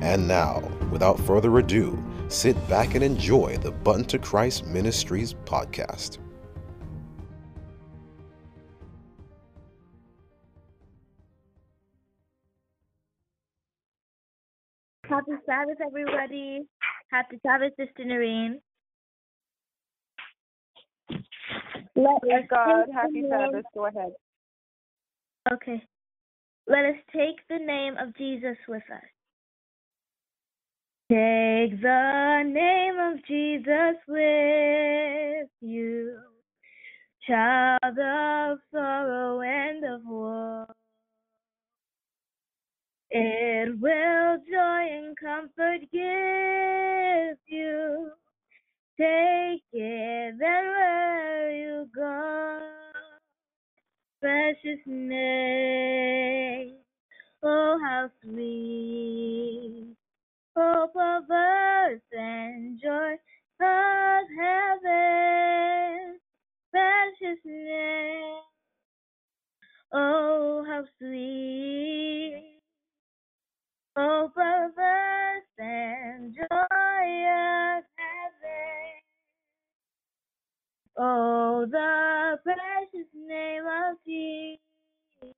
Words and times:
And 0.00 0.26
now, 0.28 0.60
without 0.90 1.18
further 1.20 1.58
ado, 1.58 2.02
sit 2.28 2.56
back 2.68 2.94
and 2.94 3.02
enjoy 3.02 3.56
the 3.58 3.70
Button 3.72 4.04
to 4.06 4.18
Christ 4.18 4.66
Ministries 4.66 5.34
podcast. 5.44 6.18
Happy 15.08 15.32
Sabbath, 15.46 15.78
everybody. 15.84 16.66
Happy 17.10 17.38
Sabbath, 17.46 17.72
Sister 17.78 18.04
Noreen. 18.04 18.60
Let 21.96 22.20
Praise 22.20 22.42
us 22.42 22.46
God. 22.50 22.84
take 22.86 22.94
Happy 22.94 23.22
the 23.22 23.28
name- 23.28 23.30
Sabbath. 23.30 23.64
Go 23.74 23.86
ahead. 23.86 24.12
Okay. 25.52 25.82
Let 26.66 26.84
us 26.84 26.96
take 27.12 27.36
the 27.48 27.58
name 27.58 27.96
of 27.96 28.14
Jesus 28.16 28.56
with 28.68 28.82
us. 28.92 29.02
Take 31.10 31.80
the 31.80 32.42
name 32.44 32.98
of 32.98 33.24
Jesus 33.26 33.96
with 34.06 35.48
you, 35.62 36.18
child 37.26 37.78
of 37.98 38.58
sorrow 38.70 39.40
and 39.40 39.84
of 39.84 40.02
woe. 40.04 40.66
It 43.10 43.80
will 43.80 44.36
joy 44.50 44.86
and 44.92 45.16
comfort 45.16 45.80
give 45.90 47.38
you. 47.46 48.10
Take 48.98 49.62
it 49.72 50.34
wherever 50.38 51.50
you 51.50 51.88
go. 51.96 52.60
Precious 54.20 54.80
name, 54.84 56.74
oh 57.42 57.78
how 57.82 58.10
sweet, 58.22 59.57
hope 60.68 60.96
of 60.96 61.24
earth 61.30 62.02
and 62.12 62.80
joy 62.82 63.14
of 63.62 64.24
heaven. 64.40 66.18
Precious 66.72 67.40
name, 67.44 68.40
oh 69.94 70.64
how 70.68 70.84
sweet, 70.98 72.60
hope 73.96 74.32
of 74.36 74.72
earth 74.78 75.44
and 75.58 76.34
joy 76.34 76.44
of 76.46 77.84
heaven. 77.98 78.92
Oh, 80.98 81.66
the 81.70 82.38
precious 82.44 83.08
name 83.14 83.64
of 83.64 83.96
Jesus, 84.06 85.32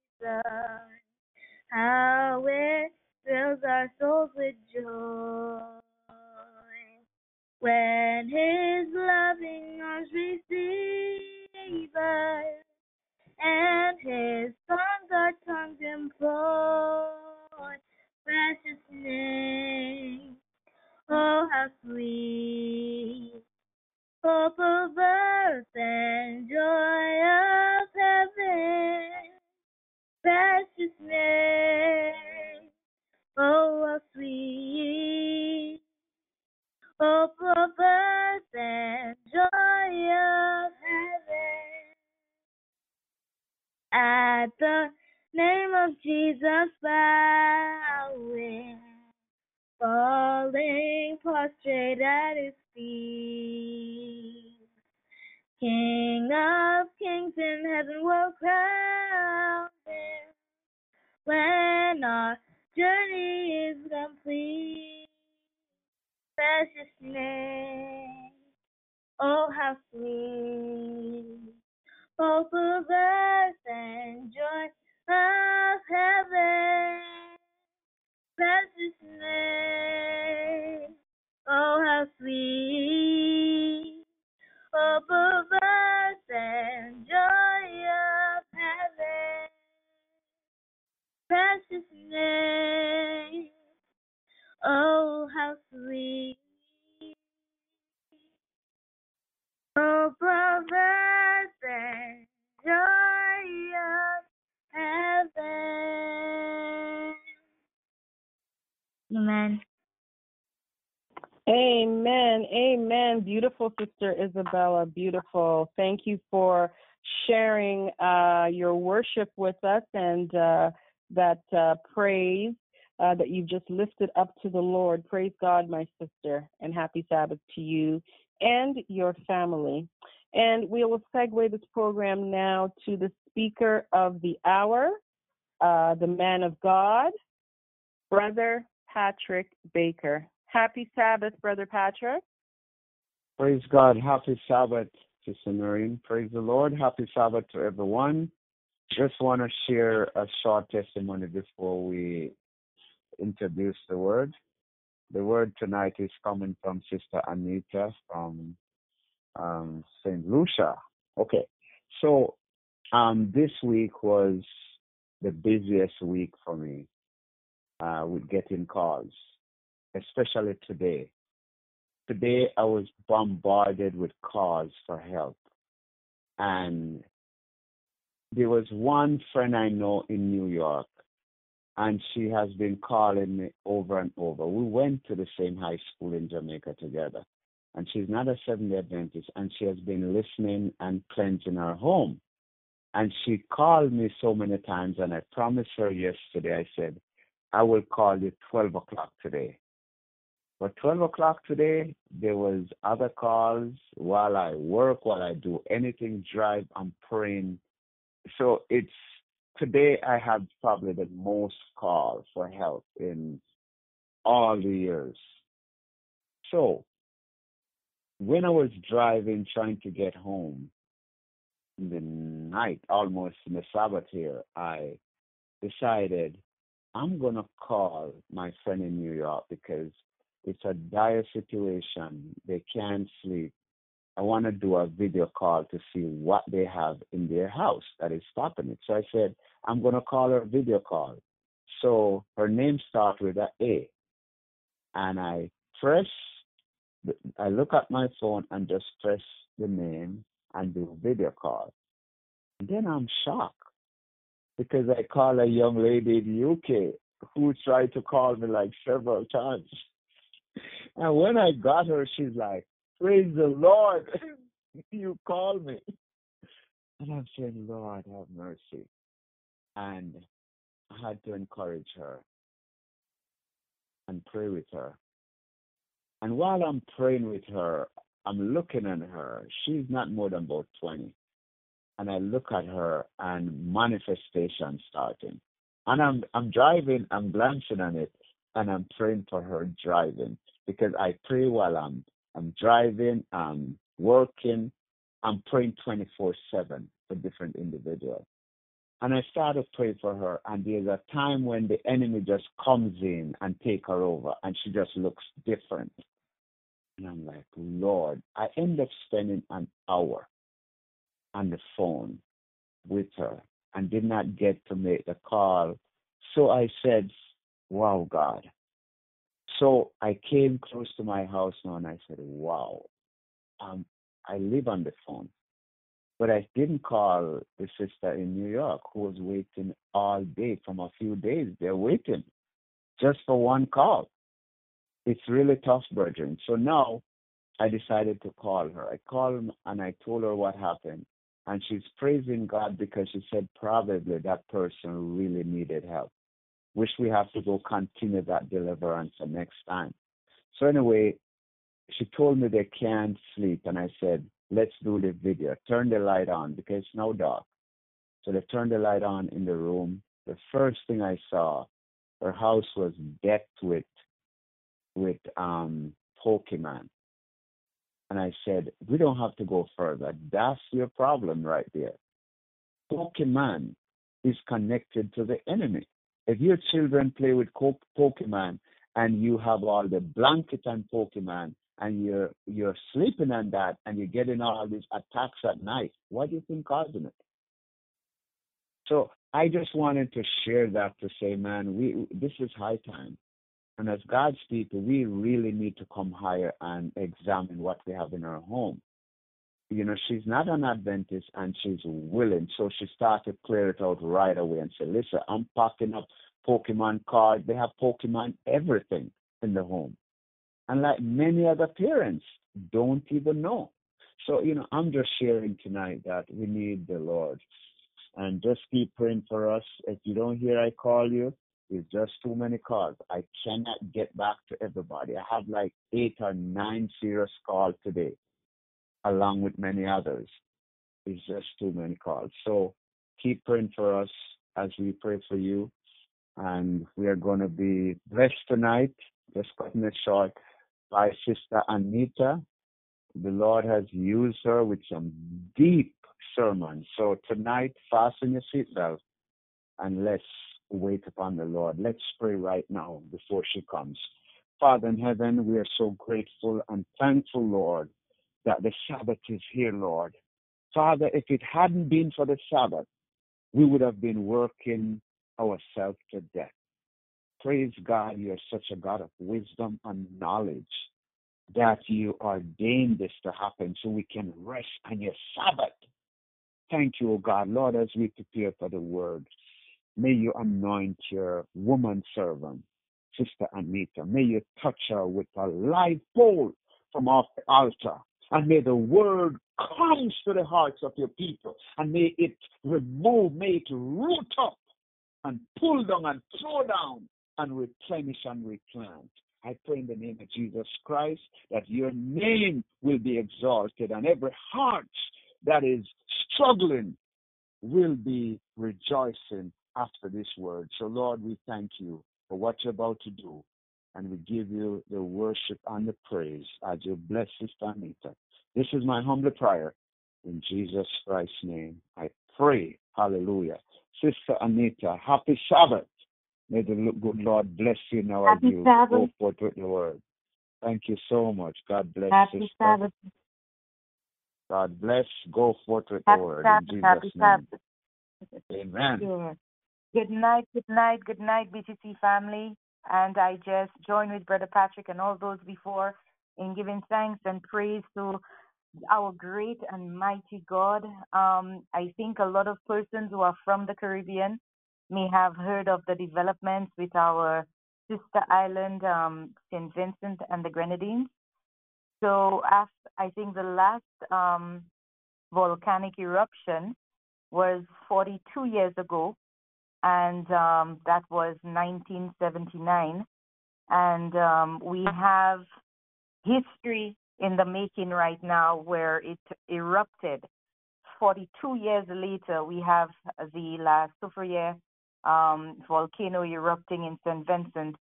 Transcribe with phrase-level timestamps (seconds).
[1.70, 2.92] how it
[3.30, 5.60] fills our souls with joy.
[7.60, 12.64] When His loving arms receive us,
[13.40, 17.06] and His songs our tongues employ,
[18.24, 20.36] precious name,
[21.08, 23.44] oh how sweet
[24.24, 29.10] hope of earth and joy of heaven.
[30.22, 32.14] Precious name,
[33.40, 35.80] oh sweet,
[37.00, 41.96] oh, of earth and joy of heaven.
[43.92, 44.88] At the
[45.34, 48.78] name of Jesus bowing,
[49.78, 54.58] falling prostrate at his feet.
[55.60, 60.34] King of kings in heaven will crown him
[61.24, 62.38] when our
[62.76, 65.08] journey is complete.
[66.36, 68.32] Precious name,
[69.20, 71.54] oh how sweet,
[72.18, 74.66] hope of earth and joy
[75.14, 77.00] of heaven.
[78.36, 80.94] Precious name,
[81.48, 84.04] oh how sweet,
[84.72, 87.49] hope of earth and joy
[91.30, 93.50] Precious name,
[94.64, 96.38] oh how sweet,
[99.76, 102.26] of earth and
[102.64, 103.42] joy
[103.78, 104.24] of
[104.72, 105.44] heaven.
[109.16, 109.60] Amen.
[111.48, 112.46] Amen.
[112.52, 113.20] Amen.
[113.20, 114.84] Beautiful Sister Isabella.
[114.84, 115.70] Beautiful.
[115.76, 116.72] Thank you for
[117.28, 120.70] sharing uh, your worship with us and uh,
[121.14, 122.54] that uh, praise
[122.98, 125.06] uh, that you've just lifted up to the Lord.
[125.08, 128.02] Praise God, my sister, and happy Sabbath to you
[128.40, 129.88] and your family.
[130.34, 134.90] And we will segue this program now to the speaker of the hour,
[135.60, 137.12] uh, the man of God,
[138.10, 140.26] Brother Patrick Baker.
[140.46, 142.22] Happy Sabbath, Brother Patrick.
[143.38, 143.96] Praise God.
[143.96, 144.88] Happy Sabbath,
[145.24, 145.98] Sister Noreen.
[146.04, 146.76] Praise the Lord.
[146.76, 148.30] Happy Sabbath to everyone.
[148.92, 152.32] Just want to share a short testimony before we
[153.20, 154.34] introduce the word.
[155.12, 158.56] The word tonight is coming from Sister Anita from
[159.36, 160.28] um, St.
[160.28, 160.74] Lucia.
[161.16, 161.44] Okay.
[162.00, 162.34] So
[162.92, 164.42] um, this week was
[165.22, 166.86] the busiest week for me
[167.80, 169.12] uh, with getting calls,
[169.94, 171.10] especially today.
[172.08, 175.36] Today I was bombarded with calls for help.
[176.38, 177.04] And
[178.32, 180.86] there was one friend I know in New York
[181.80, 184.46] and she has been calling me over and over.
[184.46, 187.22] We went to the same high school in Jamaica together,
[187.74, 191.74] and she's not a Seventh day Adventist, and she has been listening and cleansing her
[191.74, 192.20] home.
[192.92, 197.00] And she called me so many times, and I promised her yesterday, I said,
[197.54, 199.56] I will call you 12 o'clock today.
[200.58, 206.24] But 12 o'clock today, there was other calls while I work, while I do anything,
[206.30, 207.58] drive, I'm praying.
[208.38, 208.88] So it's
[209.58, 213.40] today I had probably the most call for help in
[214.24, 215.16] all the years.
[216.50, 216.84] So
[218.18, 220.70] when I was driving, trying to get home
[221.78, 224.98] in the night, almost in the Sabbath here, I
[225.62, 226.36] decided
[226.94, 229.90] I'm to call my friend in New York because
[230.44, 232.34] it's a dire situation.
[232.46, 233.52] They can't sleep.
[234.20, 237.82] I want to do a video call to see what they have in their house
[238.00, 238.78] that is stopping it.
[238.86, 239.34] So I said,
[239.66, 241.16] I'm going to call her video call.
[241.80, 243.88] So her name starts with a A.
[244.94, 245.48] And I
[245.80, 246.04] press,
[247.38, 249.20] I look at my phone and just press
[249.58, 250.22] the name
[250.52, 251.72] and do video call.
[252.58, 253.56] And then I'm shocked
[254.58, 256.92] because I call a young lady in the UK
[257.34, 259.70] who tried to call me like several times.
[260.96, 262.66] And when I got her, she's like,
[263.00, 264.06] Praise the Lord,
[264.90, 265.78] you called me.
[267.00, 268.86] And I'm saying, Lord, have mercy.
[269.74, 270.14] And
[270.90, 272.20] I had to encourage her
[274.08, 274.98] and pray with her.
[276.20, 277.88] And while I'm praying with her,
[278.26, 279.48] I'm looking at her.
[279.64, 281.10] She's not more than about 20.
[281.98, 285.40] And I look at her and manifestation starting.
[285.86, 288.12] And I'm I'm driving, I'm glancing at it,
[288.54, 290.36] and I'm praying for her driving
[290.66, 292.04] because I pray while I'm
[292.34, 294.72] I'm driving, I'm working,
[295.22, 298.24] I'm praying 24 7 for different individuals.
[299.02, 302.96] And I started praying for her, and there's a time when the enemy just comes
[303.00, 305.92] in and take her over, and she just looks different.
[306.98, 310.28] And I'm like, Lord, I end up spending an hour
[311.32, 312.18] on the phone
[312.86, 313.42] with her
[313.74, 315.78] and did not get to make the call.
[316.34, 317.10] So I said,
[317.70, 318.50] Wow, God,
[319.60, 322.82] so I came close to my house now and I said, wow,
[323.60, 323.84] um,
[324.26, 325.28] I live on the phone.
[326.18, 330.80] But I didn't call the sister in New York who was waiting all day from
[330.80, 331.48] a few days.
[331.60, 332.24] They're waiting
[333.00, 334.10] just for one call.
[335.06, 336.38] It's really tough, brethren.
[336.46, 337.02] So now
[337.58, 338.86] I decided to call her.
[338.86, 341.04] I called and I told her what happened.
[341.46, 346.12] And she's praising God because she said probably that person really needed help
[346.74, 349.92] which we have to go continue that deliverance the next time.
[350.58, 351.14] So anyway,
[351.90, 355.56] she told me they can't sleep, and I said, let's do the video.
[355.68, 357.44] Turn the light on because it's now dark.
[358.24, 360.02] So they turned the light on in the room.
[360.26, 361.64] The first thing I saw,
[362.20, 363.84] her house was decked with
[364.94, 365.92] with um
[366.24, 366.88] Pokemon.
[368.10, 370.14] And I said, we don't have to go further.
[370.32, 371.92] That's your problem right there.
[372.92, 373.74] Pokemon
[374.24, 375.86] is connected to the enemy.
[376.26, 377.48] If your children play with
[377.98, 378.58] Pokemon
[378.96, 383.98] and you have all the blanket and Pokemon and you're you're sleeping on that and
[383.98, 387.14] you're getting all these attacks at night, what do you think causing it?
[388.86, 393.16] So I just wanted to share that to say, man, we this is high time.
[393.78, 398.12] And as God's people, we really need to come higher and examine what we have
[398.12, 398.82] in our home
[399.70, 402.48] you know, she's not an Adventist and she's willing.
[402.56, 406.08] So she started clear it out right away and said, listen, I'm packing up
[406.46, 407.44] Pokemon cards.
[407.46, 409.12] They have Pokemon everything
[409.42, 409.96] in the home.
[410.68, 412.24] And like many other parents,
[412.72, 413.70] don't even know.
[414.26, 417.40] So, you know, I'm just sharing tonight that we need the Lord.
[418.16, 419.62] And just keep praying for us.
[419.86, 421.32] If you don't hear I call you,
[421.70, 422.96] it's just too many calls.
[423.08, 425.16] I cannot get back to everybody.
[425.16, 428.14] I have like eight or nine serious calls today
[429.04, 430.28] along with many others.
[431.06, 432.30] It's just too many calls.
[432.46, 432.74] So
[433.22, 434.10] keep praying for us
[434.56, 435.70] as we pray for you.
[436.36, 438.94] And we are going to be blessed tonight,
[439.34, 440.32] just cutting it short,
[440.90, 442.40] by Sister Anita.
[443.20, 445.12] The Lord has used her with some
[445.56, 445.94] deep
[446.36, 446.86] sermons.
[446.96, 448.98] So tonight, fasten your seatbelt
[449.78, 450.22] and let's
[450.70, 451.76] wait upon the Lord.
[451.78, 453.98] Let's pray right now before she comes.
[454.58, 457.88] Father in heaven, we are so grateful and thankful, Lord,
[458.44, 460.16] that the Sabbath is here, Lord.
[460.74, 462.86] Father, if it hadn't been for the Sabbath,
[463.52, 465.00] we would have been working
[465.38, 466.50] ourselves to death.
[467.40, 470.64] Praise God, you're such a God of wisdom and knowledge
[471.54, 475.74] that you ordained this to happen so we can rest on your Sabbath.
[476.70, 477.48] Thank you, O God.
[477.48, 479.26] Lord, as we prepare for the word,
[479.96, 482.62] May you anoint your woman servant,
[483.18, 484.06] Sister Anita.
[484.06, 486.52] May you touch her with a live pole
[486.92, 487.98] from off the altar.
[488.30, 491.56] And may the word come to the hearts of your people.
[491.78, 494.58] And may it remove, may it root up
[495.24, 497.08] and pull down and throw down
[497.38, 499.10] and replenish and replant.
[499.44, 501.20] I pray in the name of Jesus Christ
[501.50, 504.86] that your name will be exalted and every heart
[505.44, 505.84] that is
[506.34, 506.96] struggling
[507.62, 510.68] will be rejoicing after this word.
[510.78, 513.42] So, Lord, we thank you for what you're about to do.
[513.94, 518.14] And we give you the worship and the praise as you bless Sister Anita.
[518.54, 519.74] This is my humble prayer.
[520.24, 522.78] In Jesus Christ's name, I pray.
[522.96, 523.58] Hallelujah.
[524.02, 525.86] Sister Anita, happy Sabbath.
[526.50, 528.90] May the good Lord bless you now Happy as you Sabbath.
[528.90, 530.02] go forth with the word.
[530.62, 531.56] Thank you so much.
[531.68, 532.48] God bless Happy sister.
[532.58, 532.92] Sabbath.
[534.50, 535.06] God bless.
[535.32, 536.68] Go forth with the word Sabbath.
[536.70, 537.46] in Happy Jesus' name.
[537.50, 537.60] Sabbath.
[538.52, 538.98] Amen.
[539.00, 539.36] Sure.
[539.94, 542.54] Good night, good night, good night, BTC family.
[542.90, 545.94] And I just join with Brother Patrick and all those before
[546.38, 548.20] in giving thanks and praise to
[548.90, 550.84] our great and mighty God.
[551.12, 554.38] Um, I think a lot of persons who are from the Caribbean
[554.88, 557.46] may have heard of the developments with our
[557.88, 559.72] sister island, um, St.
[559.74, 561.08] Vincent and the Grenadines.
[562.02, 562.68] So, as
[562.98, 564.62] I think the last um,
[565.32, 566.74] volcanic eruption
[567.30, 569.16] was 42 years ago,
[569.82, 573.04] and um, that was 1979.
[573.70, 575.44] And um, we have
[576.24, 579.18] history in the making right now where it
[579.48, 580.24] erupted.
[580.98, 582.90] 42 years later, we have
[583.32, 584.56] the La Soufriere
[585.04, 587.26] um, volcano erupting in St.
[587.26, 587.76] Vincent.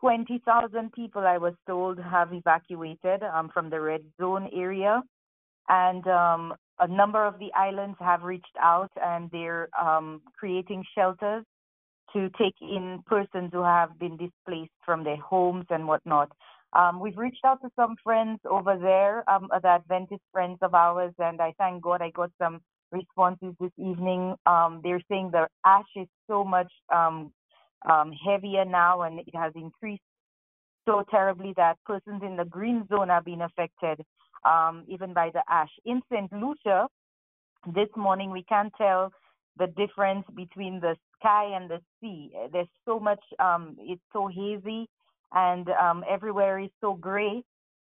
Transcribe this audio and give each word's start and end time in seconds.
20,000 0.00 0.92
people, 0.92 1.22
I 1.22 1.38
was 1.38 1.54
told, 1.66 1.98
have 1.98 2.32
evacuated 2.32 3.22
um, 3.22 3.50
from 3.52 3.68
the 3.68 3.80
red 3.80 4.02
zone 4.20 4.48
area. 4.54 5.02
And 5.68 6.06
um, 6.08 6.54
a 6.82 6.88
number 6.88 7.24
of 7.24 7.38
the 7.38 7.52
islands 7.54 7.96
have 8.00 8.24
reached 8.24 8.56
out 8.60 8.90
and 9.00 9.30
they're 9.30 9.68
um, 9.80 10.20
creating 10.36 10.84
shelters 10.96 11.44
to 12.12 12.28
take 12.30 12.56
in 12.60 13.02
persons 13.06 13.50
who 13.52 13.62
have 13.62 13.96
been 14.00 14.16
displaced 14.16 14.72
from 14.84 15.04
their 15.04 15.16
homes 15.16 15.64
and 15.70 15.86
whatnot. 15.86 16.30
Um, 16.72 17.00
we've 17.00 17.16
reached 17.16 17.44
out 17.44 17.60
to 17.62 17.68
some 17.76 17.94
friends 18.02 18.40
over 18.50 18.76
there, 18.76 19.28
um, 19.30 19.48
the 19.62 19.68
Adventist 19.68 20.22
friends 20.32 20.58
of 20.60 20.74
ours, 20.74 21.12
and 21.18 21.40
I 21.40 21.54
thank 21.56 21.82
God 21.82 22.02
I 22.02 22.10
got 22.10 22.30
some 22.40 22.60
responses 22.90 23.54
this 23.60 23.70
evening. 23.78 24.34
Um, 24.46 24.80
they're 24.82 25.02
saying 25.08 25.30
the 25.30 25.46
ash 25.64 25.84
is 25.94 26.08
so 26.28 26.44
much 26.44 26.72
um, 26.92 27.32
um, 27.88 28.12
heavier 28.26 28.64
now 28.64 29.02
and 29.02 29.20
it 29.20 29.34
has 29.34 29.52
increased 29.54 30.02
so 30.84 31.04
terribly 31.10 31.54
that 31.56 31.78
persons 31.86 32.22
in 32.24 32.36
the 32.36 32.44
green 32.44 32.86
zone 32.88 33.10
are 33.10 33.22
being 33.22 33.42
affected 33.42 34.04
um, 34.44 34.84
even 34.88 35.12
by 35.12 35.30
the 35.32 35.42
ash. 35.48 35.70
In 35.84 36.02
St. 36.10 36.32
Lucia, 36.32 36.86
this 37.74 37.88
morning 37.96 38.30
we 38.30 38.42
can't 38.44 38.72
tell 38.76 39.12
the 39.58 39.66
difference 39.68 40.24
between 40.34 40.80
the 40.80 40.96
sky 41.18 41.50
and 41.54 41.70
the 41.70 41.80
sea. 42.00 42.32
There's 42.52 42.68
so 42.84 42.98
much, 42.98 43.22
um, 43.38 43.76
it's 43.78 44.02
so 44.12 44.28
hazy 44.28 44.88
and 45.32 45.68
um, 45.70 46.04
everywhere 46.08 46.58
is 46.58 46.70
so 46.80 46.94
gray. 46.94 47.42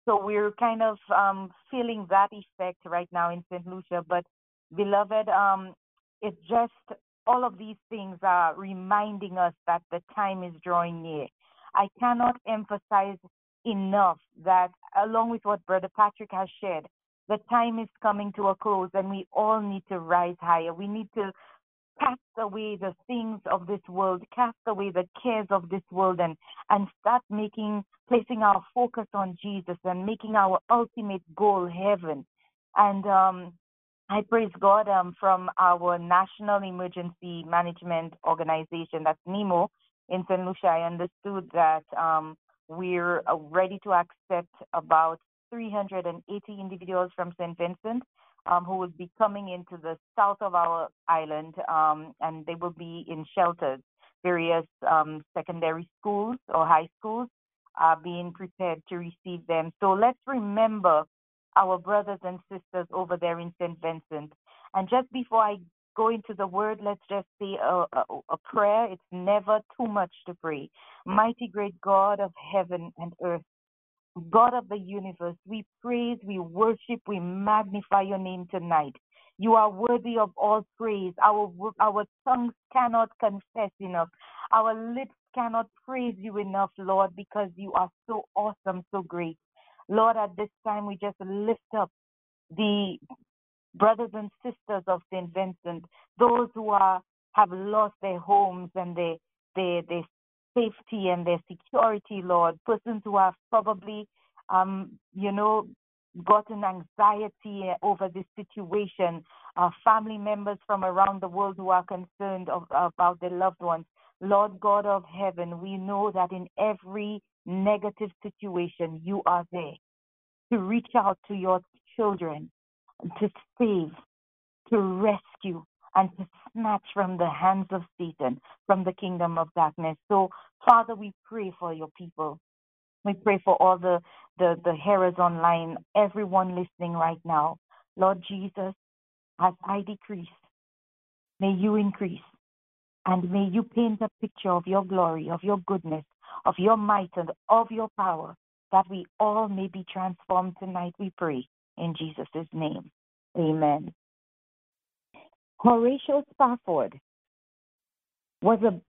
So 0.04 0.22
we're 0.22 0.52
kind 0.52 0.82
of 0.82 0.98
um, 1.14 1.50
feeling 1.70 2.06
that 2.10 2.28
effect 2.32 2.78
right 2.84 3.08
now 3.12 3.32
in 3.32 3.44
St. 3.50 3.66
Lucia. 3.66 4.04
But, 4.08 4.24
beloved, 4.74 5.28
um, 5.28 5.74
it's 6.20 6.36
just 6.48 7.00
all 7.26 7.44
of 7.44 7.56
these 7.56 7.76
things 7.88 8.18
are 8.22 8.54
reminding 8.56 9.38
us 9.38 9.54
that 9.66 9.82
the 9.90 10.02
time 10.14 10.42
is 10.42 10.52
drawing 10.64 11.02
near. 11.02 11.26
I 11.74 11.86
cannot 11.98 12.36
emphasize 12.48 13.18
enough 13.64 14.18
that, 14.44 14.68
along 15.02 15.30
with 15.30 15.44
what 15.44 15.64
Brother 15.66 15.88
Patrick 15.94 16.30
has 16.32 16.48
shared, 16.60 16.86
the 17.28 17.38
time 17.48 17.78
is 17.78 17.88
coming 18.02 18.32
to 18.36 18.48
a 18.48 18.54
close 18.54 18.90
and 18.94 19.08
we 19.08 19.26
all 19.32 19.60
need 19.60 19.82
to 19.88 19.98
rise 19.98 20.36
higher. 20.40 20.74
We 20.74 20.88
need 20.88 21.08
to 21.14 21.32
cast 21.98 22.20
away 22.38 22.76
the 22.76 22.94
things 23.06 23.40
of 23.50 23.66
this 23.66 23.80
world, 23.88 24.22
cast 24.34 24.56
away 24.66 24.90
the 24.90 25.08
cares 25.22 25.46
of 25.50 25.68
this 25.68 25.82
world 25.90 26.20
and, 26.20 26.36
and 26.70 26.88
start 27.00 27.22
making, 27.30 27.84
placing 28.08 28.42
our 28.42 28.62
focus 28.74 29.06
on 29.14 29.36
Jesus 29.42 29.76
and 29.84 30.04
making 30.04 30.34
our 30.34 30.58
ultimate 30.70 31.22
goal 31.36 31.68
heaven. 31.68 32.24
And 32.76 33.06
um, 33.06 33.52
I 34.08 34.22
praise 34.28 34.50
God 34.60 34.88
um, 34.88 35.14
from 35.18 35.50
our 35.60 35.98
National 35.98 36.62
Emergency 36.62 37.44
Management 37.44 38.14
Organization, 38.26 39.04
that's 39.04 39.18
NEMO, 39.26 39.68
in 40.08 40.24
St. 40.28 40.44
Lucia. 40.44 40.66
I 40.66 40.86
understood 40.86 41.50
that 41.54 41.84
um, 41.96 42.36
we're 42.76 43.22
uh, 43.26 43.36
ready 43.36 43.78
to 43.84 43.92
accept 43.92 44.54
about 44.72 45.18
380 45.50 46.42
individuals 46.48 47.10
from 47.14 47.32
St. 47.38 47.56
Vincent 47.58 48.02
um, 48.46 48.64
who 48.64 48.76
will 48.76 48.88
be 48.98 49.10
coming 49.18 49.48
into 49.50 49.80
the 49.82 49.96
south 50.16 50.38
of 50.40 50.54
our 50.54 50.88
island, 51.08 51.54
um, 51.68 52.12
and 52.20 52.44
they 52.46 52.54
will 52.54 52.70
be 52.70 53.04
in 53.08 53.24
shelters. 53.34 53.80
Various 54.22 54.66
um, 54.88 55.22
secondary 55.36 55.88
schools 56.00 56.36
or 56.48 56.66
high 56.66 56.88
schools 56.98 57.28
are 57.76 57.96
being 57.96 58.32
prepared 58.32 58.82
to 58.88 58.96
receive 58.96 59.46
them. 59.46 59.72
So 59.80 59.92
let's 59.92 60.18
remember 60.26 61.04
our 61.56 61.78
brothers 61.78 62.18
and 62.22 62.38
sisters 62.50 62.86
over 62.92 63.16
there 63.16 63.40
in 63.40 63.52
St. 63.60 63.78
Vincent. 63.80 64.32
And 64.74 64.88
just 64.88 65.10
before 65.12 65.42
I 65.42 65.56
go 65.96 66.08
into 66.08 66.34
the 66.36 66.46
word, 66.46 66.80
let's 66.82 67.00
just 67.08 67.26
say 67.40 67.56
a, 67.62 67.84
a, 67.92 68.04
a 68.30 68.36
prayer. 68.44 68.90
It's 68.90 69.02
never 69.10 69.60
too 69.76 69.86
much 69.86 70.12
to 70.26 70.34
pray. 70.34 70.70
Mighty 71.06 71.48
great 71.48 71.80
God 71.80 72.20
of 72.20 72.32
heaven 72.52 72.92
and 72.98 73.12
earth. 73.24 73.42
God 74.30 74.54
of 74.54 74.68
the 74.68 74.76
universe, 74.76 75.36
we 75.46 75.64
praise, 75.82 76.18
we 76.26 76.38
worship, 76.38 77.00
we 77.06 77.18
magnify 77.18 78.02
your 78.02 78.18
name 78.18 78.46
tonight. 78.50 78.94
You 79.38 79.54
are 79.54 79.70
worthy 79.70 80.18
of 80.18 80.30
all 80.36 80.66
praise. 80.78 81.14
Our 81.22 81.50
our 81.80 82.04
tongues 82.24 82.52
cannot 82.72 83.08
confess 83.18 83.70
enough. 83.80 84.08
Our 84.52 84.94
lips 84.94 85.14
cannot 85.34 85.68
praise 85.86 86.14
you 86.18 86.36
enough, 86.38 86.70
Lord, 86.78 87.16
because 87.16 87.48
you 87.56 87.72
are 87.72 87.88
so 88.06 88.24
awesome, 88.36 88.84
so 88.90 89.02
great. 89.02 89.38
Lord, 89.88 90.16
at 90.16 90.36
this 90.36 90.50
time 90.64 90.86
we 90.86 90.98
just 91.00 91.16
lift 91.20 91.60
up 91.76 91.90
the 92.54 92.98
brothers 93.74 94.10
and 94.14 94.30
sisters 94.42 94.82
of 94.86 95.00
St. 95.12 95.32
Vincent, 95.32 95.84
those 96.18 96.48
who 96.54 96.70
are 96.70 97.00
have 97.32 97.50
lost 97.50 97.94
their 98.02 98.18
homes 98.18 98.70
and 98.74 98.96
their 98.96 99.16
their 99.56 99.82
their 99.82 100.02
safety 100.54 101.08
and 101.08 101.26
their 101.26 101.40
security, 101.50 102.20
Lord. 102.22 102.58
Persons 102.66 103.02
who 103.04 103.16
have 103.16 103.34
probably, 103.50 104.06
um, 104.50 104.98
you 105.14 105.32
know, 105.32 105.66
gotten 106.24 106.62
anxiety 106.62 107.70
over 107.82 108.08
this 108.08 108.24
situation. 108.36 109.24
Uh, 109.56 109.70
family 109.84 110.18
members 110.18 110.58
from 110.66 110.84
around 110.84 111.20
the 111.20 111.28
world 111.28 111.56
who 111.56 111.68
are 111.68 111.84
concerned 111.84 112.48
of, 112.48 112.64
about 112.70 113.20
their 113.20 113.30
loved 113.30 113.60
ones. 113.60 113.84
Lord 114.20 114.60
God 114.60 114.86
of 114.86 115.04
heaven, 115.04 115.60
we 115.60 115.76
know 115.76 116.10
that 116.12 116.32
in 116.32 116.46
every 116.58 117.20
negative 117.44 118.10
situation, 118.22 119.00
you 119.04 119.20
are 119.26 119.44
there 119.52 119.74
to 120.52 120.58
reach 120.58 120.88
out 120.94 121.18
to 121.28 121.34
your 121.34 121.60
children, 121.96 122.50
to 123.20 123.30
save, 123.58 123.92
to 124.70 124.78
rescue, 124.78 125.64
and 125.94 126.10
to 126.16 126.26
snatch 126.52 126.84
from 126.94 127.18
the 127.18 127.28
hands 127.28 127.66
of 127.70 127.82
Satan, 127.98 128.40
from 128.66 128.84
the 128.84 128.92
kingdom 128.92 129.38
of 129.38 129.48
darkness. 129.54 129.96
So, 130.08 130.30
Father, 130.66 130.94
we 130.94 131.12
pray 131.24 131.52
for 131.58 131.72
your 131.72 131.88
people. 131.96 132.38
We 133.04 133.14
pray 133.14 133.40
for 133.44 133.60
all 133.60 133.78
the, 133.78 134.00
the, 134.38 134.58
the 134.64 134.74
hearers 134.74 135.14
online, 135.18 135.76
everyone 135.96 136.56
listening 136.56 136.92
right 136.92 137.20
now. 137.24 137.58
Lord 137.96 138.22
Jesus, 138.26 138.74
as 139.40 139.54
I 139.64 139.82
decrease, 139.82 140.26
may 141.40 141.50
you 141.50 141.76
increase. 141.76 142.20
And 143.04 143.30
may 143.30 143.48
you 143.50 143.64
paint 143.64 144.00
a 144.00 144.08
picture 144.20 144.50
of 144.52 144.66
your 144.66 144.84
glory, 144.84 145.28
of 145.28 145.42
your 145.42 145.58
goodness, 145.66 146.04
of 146.44 146.54
your 146.56 146.76
might, 146.76 147.10
and 147.16 147.30
of 147.48 147.70
your 147.70 147.88
power, 147.98 148.36
that 148.70 148.88
we 148.88 149.04
all 149.18 149.48
may 149.48 149.66
be 149.66 149.84
transformed 149.92 150.54
tonight, 150.60 150.94
we 150.98 151.12
pray. 151.18 151.46
In 151.82 151.94
Jesus' 151.98 152.46
name. 152.52 152.88
Amen. 153.36 153.92
Horatio 155.58 156.22
Spafford 156.32 156.96
was 158.40 158.60
a 158.62 158.80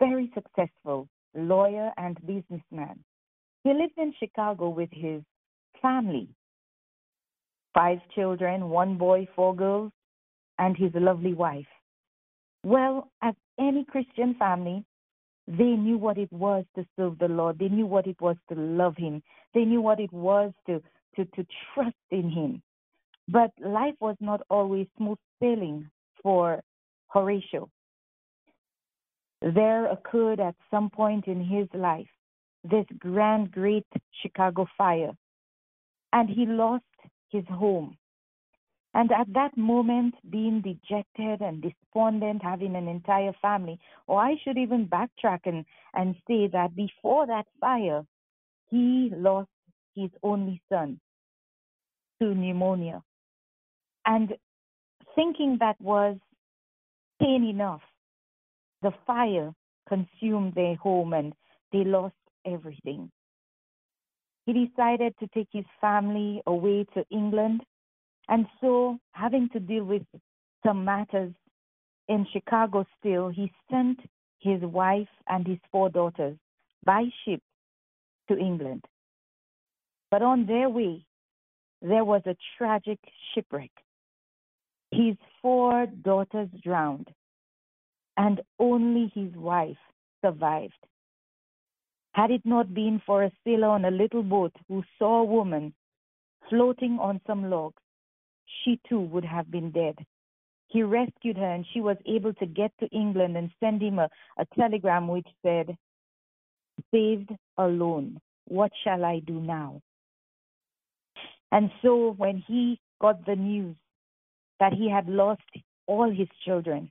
very 0.00 0.32
successful 0.34 1.08
lawyer 1.36 1.92
and 1.96 2.18
businessman. 2.26 2.98
He 3.62 3.72
lived 3.72 3.96
in 3.96 4.12
Chicago 4.18 4.70
with 4.70 4.88
his 4.92 5.22
family 5.80 6.28
five 7.72 7.98
children, 8.12 8.70
one 8.70 8.98
boy, 8.98 9.28
four 9.36 9.54
girls, 9.54 9.92
and 10.58 10.76
his 10.76 10.90
lovely 10.94 11.34
wife. 11.34 11.66
Well, 12.64 13.08
as 13.22 13.34
any 13.60 13.84
Christian 13.84 14.34
family, 14.36 14.84
they 15.46 15.76
knew 15.84 15.96
what 15.96 16.18
it 16.18 16.32
was 16.32 16.64
to 16.74 16.84
serve 16.96 17.18
the 17.18 17.28
Lord. 17.28 17.58
They 17.60 17.68
knew 17.68 17.86
what 17.86 18.08
it 18.08 18.20
was 18.20 18.36
to 18.48 18.58
love 18.58 18.96
Him. 18.96 19.22
They 19.54 19.64
knew 19.64 19.80
what 19.80 20.00
it 20.00 20.12
was 20.12 20.52
to, 20.66 20.82
to, 21.14 21.24
to 21.24 21.46
trust 21.74 21.96
in 22.10 22.30
Him. 22.30 22.62
But 23.28 23.50
life 23.64 23.94
was 24.00 24.16
not 24.20 24.42
always 24.50 24.86
smooth 24.96 25.18
sailing 25.40 25.88
for 26.22 26.62
Horatio. 27.08 27.68
There 29.42 29.86
occurred 29.86 30.40
at 30.40 30.54
some 30.70 30.90
point 30.90 31.26
in 31.26 31.44
his 31.44 31.68
life 31.74 32.08
this 32.64 32.86
grand, 32.98 33.52
great 33.52 33.86
Chicago 34.22 34.66
fire, 34.76 35.12
and 36.12 36.28
he 36.28 36.46
lost 36.46 36.84
his 37.30 37.44
home. 37.48 37.96
And 38.94 39.12
at 39.12 39.32
that 39.34 39.56
moment, 39.56 40.14
being 40.30 40.62
dejected 40.62 41.42
and 41.42 41.62
despondent, 41.62 42.42
having 42.42 42.74
an 42.76 42.88
entire 42.88 43.34
family, 43.42 43.78
or 44.06 44.20
I 44.20 44.36
should 44.42 44.56
even 44.56 44.88
backtrack 44.88 45.40
and, 45.44 45.64
and 45.92 46.16
say 46.26 46.48
that 46.48 46.74
before 46.74 47.26
that 47.26 47.46
fire, 47.60 48.06
he 48.70 49.12
lost 49.14 49.50
his 49.96 50.10
only 50.22 50.60
son 50.70 51.00
to 52.20 52.34
pneumonia. 52.34 53.02
And 54.04 54.34
thinking 55.14 55.56
that 55.60 55.80
was 55.80 56.16
pain 57.20 57.44
enough, 57.44 57.82
the 58.82 58.92
fire 59.06 59.52
consumed 59.88 60.54
their 60.54 60.76
home 60.76 61.12
and 61.12 61.32
they 61.72 61.84
lost 61.84 62.14
everything. 62.44 63.10
He 64.44 64.66
decided 64.66 65.14
to 65.18 65.26
take 65.34 65.48
his 65.52 65.64
family 65.80 66.40
away 66.46 66.86
to 66.94 67.04
England, 67.10 67.62
and 68.28 68.46
so, 68.60 68.98
having 69.12 69.48
to 69.52 69.60
deal 69.60 69.84
with 69.84 70.02
some 70.64 70.84
matters 70.84 71.32
in 72.08 72.26
Chicago 72.32 72.84
still, 72.98 73.28
he 73.28 73.52
sent 73.70 73.98
his 74.38 74.60
wife 74.62 75.08
and 75.28 75.46
his 75.46 75.58
four 75.72 75.88
daughters 75.88 76.36
by 76.84 77.04
ship 77.24 77.40
to 78.28 78.38
England. 78.38 78.84
But 80.16 80.22
on 80.22 80.46
their 80.46 80.70
way, 80.70 81.04
there 81.82 82.02
was 82.02 82.22
a 82.24 82.38
tragic 82.56 82.98
shipwreck. 83.34 83.70
His 84.90 85.14
four 85.42 85.84
daughters 85.84 86.48
drowned, 86.64 87.10
and 88.16 88.40
only 88.58 89.12
his 89.14 89.36
wife 89.36 89.76
survived. 90.24 90.86
Had 92.12 92.30
it 92.30 92.40
not 92.46 92.72
been 92.72 93.02
for 93.04 93.24
a 93.24 93.32
sailor 93.44 93.68
on 93.68 93.84
a 93.84 93.90
little 93.90 94.22
boat 94.22 94.54
who 94.68 94.82
saw 94.98 95.20
a 95.20 95.24
woman 95.26 95.74
floating 96.48 96.98
on 96.98 97.20
some 97.26 97.50
logs, 97.50 97.82
she 98.64 98.80
too 98.88 99.00
would 99.00 99.26
have 99.26 99.50
been 99.50 99.70
dead. 99.70 99.98
He 100.68 100.82
rescued 100.82 101.36
her, 101.36 101.52
and 101.52 101.66
she 101.74 101.82
was 101.82 101.98
able 102.06 102.32
to 102.32 102.46
get 102.46 102.72
to 102.80 102.86
England 102.86 103.36
and 103.36 103.50
send 103.60 103.82
him 103.82 103.98
a, 103.98 104.08
a 104.38 104.46
telegram 104.58 105.08
which 105.08 105.28
said, 105.42 105.76
Saved 106.90 107.32
alone. 107.58 108.18
What 108.46 108.72
shall 108.82 109.04
I 109.04 109.18
do 109.18 109.40
now? 109.40 109.82
And 111.52 111.70
so 111.82 112.14
when 112.16 112.42
he 112.46 112.80
got 113.00 113.24
the 113.26 113.36
news 113.36 113.76
that 114.60 114.72
he 114.72 114.90
had 114.90 115.08
lost 115.08 115.42
all 115.86 116.10
his 116.10 116.28
children, 116.44 116.90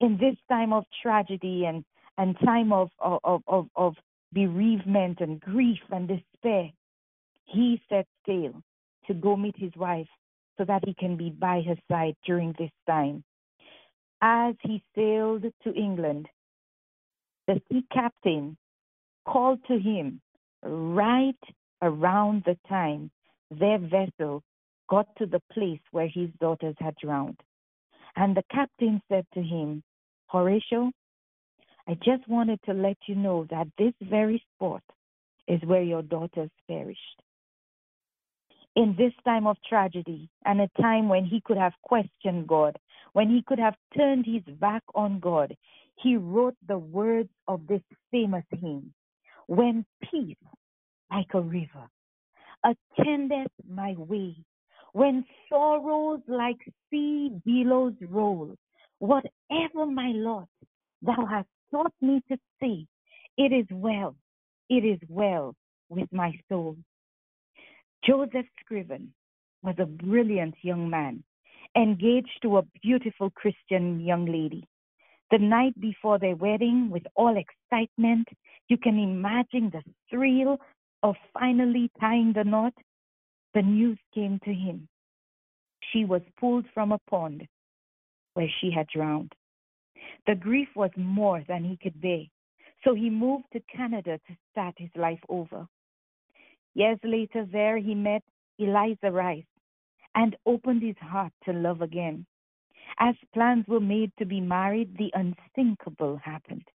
in 0.00 0.18
this 0.18 0.36
time 0.48 0.72
of 0.72 0.84
tragedy 1.02 1.64
and, 1.66 1.84
and 2.18 2.36
time 2.40 2.72
of, 2.72 2.90
of, 2.98 3.42
of, 3.46 3.68
of 3.76 3.94
bereavement 4.32 5.20
and 5.20 5.40
grief 5.40 5.78
and 5.90 6.08
despair, 6.08 6.70
he 7.44 7.80
set 7.88 8.06
sail 8.26 8.52
to 9.06 9.14
go 9.14 9.36
meet 9.36 9.54
his 9.56 9.72
wife 9.76 10.08
so 10.58 10.64
that 10.64 10.82
he 10.84 10.94
can 10.94 11.16
be 11.16 11.30
by 11.30 11.62
her 11.66 11.76
side 11.90 12.16
during 12.26 12.54
this 12.58 12.70
time. 12.86 13.22
As 14.20 14.54
he 14.62 14.82
sailed 14.94 15.44
to 15.64 15.74
England, 15.74 16.26
the 17.46 17.60
sea 17.70 17.84
captain 17.92 18.56
called 19.26 19.60
to 19.68 19.78
him 19.78 20.20
right 20.62 21.38
around 21.82 22.42
the 22.44 22.56
time 22.68 23.10
their 23.50 23.78
vessel 23.78 24.42
got 24.88 25.06
to 25.16 25.26
the 25.26 25.42
place 25.52 25.80
where 25.90 26.08
his 26.08 26.30
daughters 26.40 26.76
had 26.78 26.94
drowned. 26.96 27.40
And 28.16 28.36
the 28.36 28.44
captain 28.50 29.02
said 29.08 29.26
to 29.34 29.42
him, 29.42 29.82
Horatio, 30.28 30.90
I 31.88 31.94
just 31.94 32.26
wanted 32.28 32.60
to 32.64 32.72
let 32.72 32.96
you 33.06 33.14
know 33.14 33.46
that 33.50 33.68
this 33.78 33.92
very 34.00 34.42
spot 34.54 34.82
is 35.46 35.60
where 35.64 35.82
your 35.82 36.02
daughters 36.02 36.50
perished. 36.66 37.22
In 38.74 38.94
this 38.98 39.12
time 39.24 39.46
of 39.46 39.56
tragedy 39.68 40.28
and 40.44 40.60
a 40.60 40.68
time 40.80 41.08
when 41.08 41.24
he 41.24 41.40
could 41.40 41.56
have 41.56 41.72
questioned 41.82 42.46
God, 42.46 42.78
when 43.12 43.30
he 43.30 43.42
could 43.46 43.58
have 43.58 43.74
turned 43.96 44.26
his 44.26 44.42
back 44.56 44.82
on 44.94 45.20
God, 45.20 45.56
he 45.94 46.16
wrote 46.16 46.56
the 46.66 46.78
words 46.78 47.30
of 47.48 47.66
this 47.66 47.80
famous 48.10 48.44
hymn 48.50 48.92
When 49.46 49.86
peace, 50.02 50.36
like 51.10 51.32
a 51.32 51.40
river, 51.40 51.88
attendeth 52.66 53.52
my 53.68 53.94
way, 53.96 54.36
when 54.92 55.24
sorrows 55.48 56.20
like 56.26 56.58
sea 56.90 57.30
billows 57.44 57.94
roll, 58.08 58.54
whatever 58.98 59.86
my 59.86 60.12
lot 60.14 60.48
thou 61.02 61.26
hast 61.26 61.48
taught 61.70 61.92
me 62.00 62.20
to 62.28 62.36
see, 62.60 62.86
it 63.36 63.52
is 63.52 63.66
well, 63.70 64.16
it 64.68 64.84
is 64.84 64.98
well 65.08 65.54
with 65.88 66.08
my 66.12 66.32
soul. 66.48 66.76
Joseph 68.04 68.46
Scriven 68.60 69.12
was 69.62 69.74
a 69.78 69.86
brilliant 69.86 70.54
young 70.62 70.88
man, 70.88 71.22
engaged 71.76 72.38
to 72.42 72.58
a 72.58 72.62
beautiful 72.82 73.30
Christian 73.30 74.00
young 74.00 74.26
lady. 74.26 74.66
The 75.30 75.38
night 75.38 75.78
before 75.80 76.18
their 76.18 76.36
wedding, 76.36 76.88
with 76.90 77.02
all 77.16 77.36
excitement, 77.36 78.28
you 78.68 78.78
can 78.78 78.98
imagine 78.98 79.70
the 79.72 79.82
thrill 80.08 80.58
of 81.02 81.14
finally 81.32 81.90
tying 82.00 82.32
the 82.32 82.44
knot. 82.44 82.74
The 83.54 83.62
news 83.62 83.98
came 84.14 84.38
to 84.44 84.52
him. 84.52 84.88
She 85.92 86.04
was 86.04 86.22
pulled 86.38 86.66
from 86.74 86.92
a 86.92 86.98
pond 87.10 87.46
where 88.34 88.50
she 88.60 88.70
had 88.70 88.86
drowned. 88.88 89.32
The 90.26 90.34
grief 90.34 90.68
was 90.74 90.90
more 90.96 91.42
than 91.48 91.64
he 91.64 91.76
could 91.76 92.00
bear, 92.00 92.24
so 92.84 92.94
he 92.94 93.08
moved 93.10 93.44
to 93.52 93.60
Canada 93.74 94.20
to 94.26 94.36
start 94.50 94.74
his 94.78 94.90
life 94.94 95.20
over. 95.28 95.66
Years 96.74 96.98
later, 97.02 97.46
there 97.50 97.78
he 97.78 97.94
met 97.94 98.22
Eliza 98.58 99.10
Rice 99.10 99.44
and 100.14 100.36
opened 100.44 100.82
his 100.82 100.96
heart 101.00 101.32
to 101.44 101.52
love 101.52 101.82
again. 101.82 102.26
As 102.98 103.14
plans 103.34 103.66
were 103.66 103.80
made 103.80 104.12
to 104.18 104.24
be 104.24 104.40
married, 104.40 104.96
the 104.96 105.12
unthinkable 105.14 106.16
happened. 106.18 106.66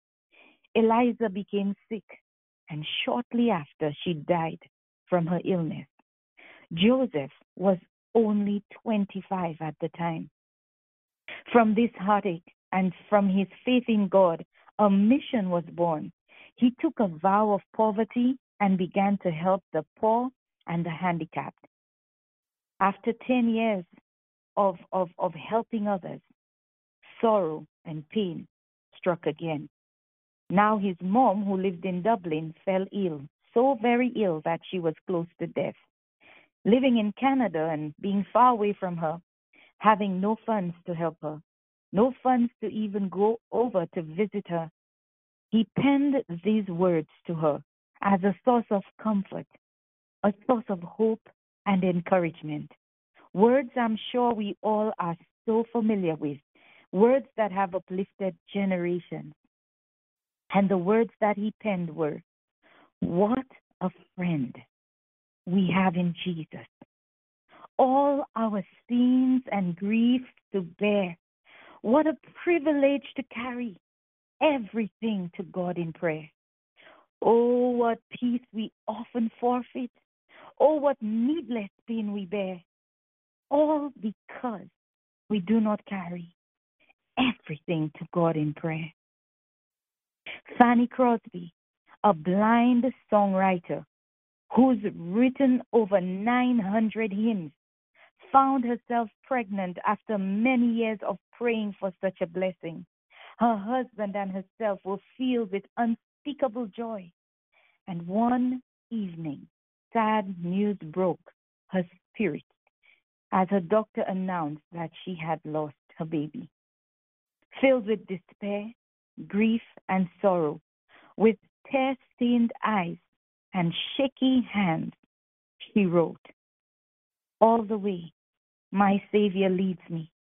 Eliza 0.75 1.29
became 1.29 1.75
sick, 1.89 2.05
and 2.71 2.87
shortly 3.05 3.51
after, 3.51 3.93
she 4.05 4.15
died 4.15 4.61
from 5.09 5.27
her 5.27 5.41
illness. 5.45 5.87
Joseph 6.73 7.33
was 7.57 7.79
only 8.15 8.63
25 8.83 9.57
at 9.61 9.75
the 9.81 9.89
time. 9.91 10.31
From 11.53 11.75
this 11.75 11.91
heartache 11.97 12.55
and 12.73 12.93
from 13.09 13.29
his 13.29 13.49
faith 13.65 13.85
in 13.89 14.09
God, 14.09 14.45
a 14.79 14.89
mission 14.89 15.51
was 15.51 15.65
born. 15.73 16.13
He 16.57 16.73
took 16.81 16.95
a 17.01 17.09
vow 17.09 17.53
of 17.53 17.61
poverty 17.77 18.39
and 18.61 18.79
began 18.79 19.19
to 19.23 19.31
help 19.31 19.63
the 19.73 19.85
poor 19.99 20.31
and 20.67 20.85
the 20.85 20.91
handicapped. 20.91 21.67
After 22.81 23.13
10 23.27 23.49
years 23.49 23.85
of, 24.57 24.77
of, 24.93 25.11
of 25.19 25.33
helping 25.35 25.89
others, 25.89 26.21
sorrow 27.21 27.67
and 27.85 28.09
pain 28.11 28.47
struck 28.97 29.27
again. 29.27 29.69
Now 30.51 30.79
his 30.79 30.97
mom, 31.01 31.45
who 31.45 31.57
lived 31.57 31.85
in 31.85 32.03
Dublin, 32.03 32.55
fell 32.65 32.85
ill, 32.93 33.23
so 33.55 33.79
very 33.81 34.09
ill 34.17 34.43
that 34.45 34.61
she 34.69 34.81
was 34.81 34.95
close 35.07 35.29
to 35.39 35.47
death. 35.47 35.77
Living 36.65 36.99
in 36.99 37.13
Canada 37.13 37.69
and 37.73 37.95
being 38.01 38.27
far 38.33 38.51
away 38.51 38.73
from 38.73 38.97
her, 38.97 39.21
having 39.79 40.21
no 40.21 40.37
funds 40.45 40.75
to 40.87 40.95
help 40.95 41.17
her, 41.23 41.41
no 41.93 42.13
funds 42.21 42.51
to 42.61 42.69
even 42.69 43.09
go 43.09 43.39
over 43.53 43.87
to 43.95 44.03
visit 44.03 44.45
her, 44.49 44.69
he 45.51 45.69
penned 45.79 46.17
these 46.45 46.67
words 46.67 47.09
to 47.29 47.35
her 47.35 47.63
as 48.03 48.21
a 48.25 48.35
source 48.45 48.67
of 48.71 48.83
comfort, 49.01 49.47
a 50.25 50.35
source 50.49 50.65
of 50.69 50.81
hope 50.81 51.29
and 51.67 51.85
encouragement. 51.85 52.71
Words 53.35 53.71
I'm 53.77 53.97
sure 54.11 54.35
we 54.35 54.57
all 54.63 54.93
are 54.99 55.17
so 55.47 55.65
familiar 55.71 56.17
with, 56.17 56.39
words 56.91 57.27
that 57.37 57.53
have 57.53 57.77
uplifted 57.77 58.35
generations. 58.53 59.33
And 60.53 60.69
the 60.69 60.79
words 60.79 61.11
that 61.21 61.37
he 61.37 61.53
penned 61.63 61.95
were, 61.95 62.23
What 63.01 63.47
a 63.81 63.91
friend 64.17 64.55
we 65.47 65.73
have 65.75 65.95
in 65.97 66.15
Jesus. 66.25 66.67
All 67.79 68.25
our 68.37 68.63
sins 68.89 69.43
and 69.51 69.77
griefs 69.77 70.25
to 70.53 70.63
bear. 70.79 71.17
What 71.83 72.07
a 72.07 72.17
privilege 72.45 73.05
to 73.17 73.23
carry 73.35 73.77
everything 74.43 75.31
to 75.37 75.43
God 75.45 75.79
in 75.79 75.93
prayer. 75.93 76.29
Oh, 77.23 77.71
what 77.71 77.99
peace 78.19 78.43
we 78.53 78.73
often 78.89 79.31
forfeit. 79.41 79.91
Oh, 80.59 80.75
what 80.75 80.97
needless 81.01 81.71
pain 81.87 82.13
we 82.13 82.27
bear. 82.27 82.63
All 83.51 83.91
because 84.01 84.69
we 85.29 85.41
do 85.41 85.61
not 85.61 85.81
carry 85.87 86.35
everything 87.19 87.91
to 87.99 88.07
God 88.13 88.37
in 88.37 88.55
prayer. 88.55 88.93
Fanny 90.59 90.87
Crosby, 90.87 91.53
a 92.05 92.13
blind 92.13 92.85
songwriter 93.13 93.85
who's 94.55 94.79
written 94.97 95.63
over 95.73 96.01
900 96.01 97.13
hymns, 97.13 97.53
found 98.33 98.65
herself 98.65 99.09
pregnant 99.25 99.79
after 99.87 100.19
many 100.19 100.67
years 100.67 100.99
of 101.07 101.19
praying 101.37 101.75
for 101.79 101.93
such 102.01 102.21
a 102.21 102.27
blessing. 102.27 102.85
Her 103.39 103.57
husband 103.57 104.17
and 104.17 104.31
herself 104.31 104.81
were 104.85 104.99
filled 105.17 105.53
with 105.53 105.65
unspeakable 105.77 106.67
joy. 106.67 107.11
And 107.89 108.07
one 108.07 108.63
evening, 108.91 109.47
sad 109.93 110.35
news 110.45 110.77
broke 110.83 111.33
her 111.69 111.85
spirit 112.13 112.45
as 113.33 113.49
her 113.51 113.61
doctor 113.61 114.03
announced 114.03 114.63
that 114.73 114.91
she 115.05 115.15
had 115.15 115.41
lost 115.45 115.75
her 115.97 116.05
baby. 116.05 116.49
Filled 117.61 117.87
with 117.87 118.07
despair, 118.07 118.73
grief, 119.29 119.63
and 119.89 120.09
sorrow, 120.21 120.61
with 121.17 121.37
tear 121.71 121.97
stained 122.15 122.53
eyes 122.65 122.97
and 123.55 123.73
shaky 123.97 124.47
hands, 124.53 124.93
she 125.59 125.87
wrote, 125.87 126.25
All 127.41 127.63
the 127.63 127.79
way, 127.79 128.13
my 128.71 129.03
Savior 129.13 129.49
leads 129.49 129.81
me. 129.89 130.11